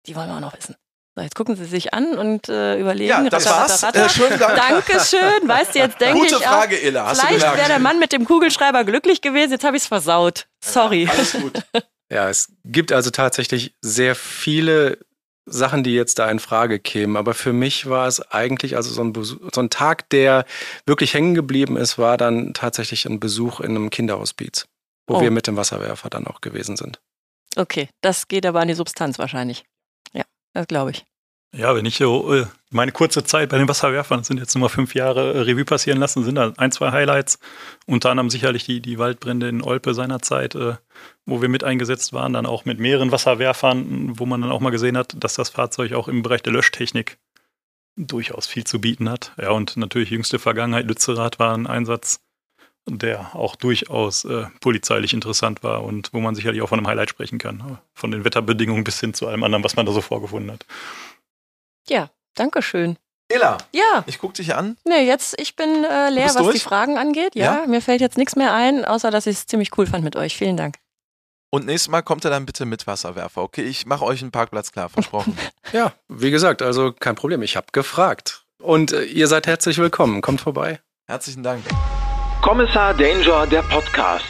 die 0.06 0.18
wollen 0.18 0.28
wir 0.28 0.36
auch 0.36 0.42
noch 0.42 0.58
wissen. 0.58 0.76
So, 1.20 1.24
jetzt 1.24 1.36
gucken 1.36 1.58
Sie 1.58 1.66
sich 1.66 1.94
an 1.94 2.18
und 2.18 2.48
äh, 2.48 2.80
überlegen. 2.80 3.10
Ja, 3.10 3.30
das 3.30 3.46
Ratter, 3.46 3.58
war's. 3.60 3.84
ratter, 3.84 4.00
ratter. 4.04 4.06
Äh, 4.06 4.10
schönen 4.10 4.40
Dank. 4.40 4.56
Dankeschön. 4.86 5.48
Weißt 5.50 5.76
du, 5.76 5.80
jetzt 5.80 6.00
denke 6.02 6.26
ich 6.26 6.32
Gute 6.32 6.38
auch, 6.48 6.54
Frage, 6.54 6.82
Ela. 6.82 7.08
Hast 7.08 7.22
vielleicht 7.22 7.42
wäre 7.58 7.68
der 7.68 7.80
Mann 7.80 8.00
mit 8.00 8.14
dem 8.14 8.24
Kugelschreiber 8.26 8.86
glücklich 8.86 9.20
gewesen. 9.22 9.52
Jetzt 9.52 9.66
habe 9.66 9.76
ich 9.76 9.84
es 9.84 9.88
versaut. 9.88 10.48
Sorry. 10.64 11.08
Alles 11.12 11.34
gut. 11.34 11.54
Ja, 12.12 12.28
es 12.28 12.52
gibt 12.66 12.92
also 12.92 13.12
tatsächlich 13.12 13.76
sehr 13.84 14.16
viele 14.16 14.98
Sachen, 15.46 15.84
die 15.84 15.94
jetzt 15.94 16.18
da 16.18 16.28
in 16.32 16.40
Frage 16.40 16.80
kämen. 16.80 17.18
Aber 17.18 17.36
für 17.36 17.54
mich 17.54 17.88
war 17.88 18.08
es 18.08 18.20
eigentlich, 18.32 18.76
also 18.78 18.90
so 18.92 19.02
ein, 19.04 19.14
Besuch, 19.14 19.38
so 19.54 19.62
ein 19.62 19.70
Tag, 19.70 20.10
der 20.10 20.46
wirklich 20.88 21.14
hängen 21.14 21.36
geblieben 21.36 21.78
ist, 21.78 22.00
war 22.00 22.18
dann 22.18 22.56
tatsächlich 22.56 23.06
ein 23.06 23.20
Besuch 23.20 23.60
in 23.60 23.76
einem 23.76 23.92
Kinderhospiz, 23.92 24.66
wo 25.08 25.18
Oh. 25.18 25.22
wir 25.22 25.30
mit 25.30 25.46
dem 25.46 25.56
Wasserwerfer 25.56 26.10
dann 26.10 26.26
auch 26.26 26.42
gewesen 26.42 26.78
sind. 26.78 27.00
Okay, 27.56 27.90
das 28.02 28.28
geht 28.28 28.48
aber 28.48 28.60
an 28.62 28.70
die 28.70 28.74
Substanz 28.74 29.20
wahrscheinlich. 29.20 29.66
Ja, 30.12 30.24
das 30.54 30.66
glaube 30.66 30.90
ich. 30.90 31.06
Ja, 31.52 31.76
wenn 31.76 31.86
ich 31.86 32.00
äh, 32.00 32.46
meine 32.70 32.92
kurze 32.92 33.24
Zeit 33.24 33.50
bei 33.50 33.58
den 33.58 33.68
Wasserwerfern, 33.68 34.24
sind 34.24 34.38
jetzt 34.40 34.54
nur 34.54 34.62
mal 34.62 34.70
fünf 34.70 34.94
Jahre 34.94 35.34
äh, 35.34 35.40
Revue 35.40 35.66
passieren 35.66 36.00
lassen, 36.00 36.24
sind 36.24 36.36
da 36.36 36.54
ein, 36.58 36.72
zwei 36.72 36.92
Highlights. 36.92 37.40
Unter 37.88 38.12
anderem 38.12 38.30
sicherlich 38.30 38.66
die, 38.66 38.82
die 38.82 39.00
Waldbrände 39.00 39.50
in 39.50 39.64
Olpe 39.64 39.96
seinerzeit, 39.96 40.54
äh, 40.54 40.76
wo 41.26 41.42
wir 41.42 41.50
mit 41.50 41.64
eingesetzt 41.64 42.14
waren, 42.14 42.34
dann 42.34 42.46
auch 42.46 42.66
mit 42.66 42.80
mehreren 42.80 43.12
Wasserwerfern, 43.12 44.20
wo 44.20 44.28
man 44.28 44.42
dann 44.42 44.52
auch 44.52 44.60
mal 44.60 44.70
gesehen 44.70 44.96
hat, 44.96 45.16
dass 45.24 45.34
das 45.34 45.50
Fahrzeug 45.50 45.94
auch 45.94 46.08
im 46.08 46.22
Bereich 46.22 46.44
der 46.44 46.54
Löschtechnik 46.54 47.18
durchaus 47.96 48.46
viel 48.46 48.64
zu 48.64 48.80
bieten 48.80 49.10
hat. 49.10 49.34
Ja, 49.42 49.50
und 49.50 49.76
natürlich 49.76 50.12
jüngste 50.12 50.38
Vergangenheit, 50.38 50.86
Lützerath 50.88 51.40
war 51.40 51.56
ein 51.56 51.66
Einsatz, 51.66 52.22
der 52.88 53.36
auch 53.36 53.56
durchaus 53.56 54.24
äh, 54.26 54.46
polizeilich 54.62 55.14
interessant 55.16 55.64
war 55.64 55.84
und 55.84 56.10
wo 56.14 56.20
man 56.20 56.36
sicherlich 56.36 56.62
auch 56.62 56.70
von 56.70 56.80
einem 56.80 56.88
Highlight 56.88 57.10
sprechen 57.10 57.40
kann. 57.40 57.80
Von 57.94 58.12
den 58.12 58.24
Wetterbedingungen 58.24 58.84
bis 58.84 59.00
hin 59.00 59.16
zu 59.16 59.28
allem 59.28 59.44
anderen, 59.44 59.64
was 59.64 59.76
man 59.76 59.88
da 59.88 59.92
so 59.92 60.02
vorgefunden 60.02 60.52
hat. 60.52 60.66
Ja, 61.90 62.10
danke 62.36 62.62
schön. 62.62 62.98
Ela, 63.32 63.58
Ja, 63.74 64.04
ich 64.08 64.18
guck 64.18 64.34
dich 64.34 64.56
an. 64.56 64.76
nee, 64.86 65.06
jetzt, 65.06 65.40
ich 65.40 65.56
bin 65.56 65.84
äh, 65.84 66.10
leer, 66.10 66.26
was 66.26 66.36
die 66.38 66.44
durch? 66.44 66.64
Fragen 66.64 66.98
angeht. 66.98 67.36
Ja, 67.36 67.62
Ja? 67.62 67.68
mir 67.68 67.82
fällt 67.82 68.02
jetzt 68.02 68.18
nichts 68.18 68.36
mehr 68.36 68.54
ein, 68.54 68.86
außer 68.86 69.12
dass 69.12 69.28
ich 69.28 69.38
es 69.38 69.46
ziemlich 69.46 69.78
cool 69.78 69.86
fand 69.86 70.04
mit 70.04 70.16
euch. 70.16 70.36
Vielen 70.36 70.58
Dank. 70.58 70.78
Und 71.52 71.66
nächstes 71.66 71.90
Mal 71.90 72.02
kommt 72.02 72.26
er 72.26 72.32
dann 72.32 72.46
bitte 72.46 72.66
mit 72.66 72.86
Wasserwerfer. 72.88 73.42
Okay, 73.44 73.64
ich 73.64 73.86
mache 73.86 74.04
euch 74.06 74.22
einen 74.22 74.32
Parkplatz 74.32 74.72
klar, 74.72 74.90
versprochen. 74.90 75.38
Ja, 75.74 75.94
wie 76.08 76.32
gesagt, 76.32 76.64
also 76.64 76.92
kein 76.92 77.14
Problem. 77.16 77.44
Ich 77.44 77.56
habe 77.56 77.68
gefragt. 77.72 78.46
Und 78.62 78.92
äh, 78.92 79.04
ihr 79.04 79.28
seid 79.28 79.46
herzlich 79.46 79.78
willkommen. 79.78 80.22
Kommt 80.22 80.42
vorbei. 80.42 80.80
Herzlichen 81.08 81.44
Dank. 81.44 81.64
Kommissar 82.42 82.94
Danger, 82.96 83.46
der 83.46 83.62
Podcast. 83.64 84.26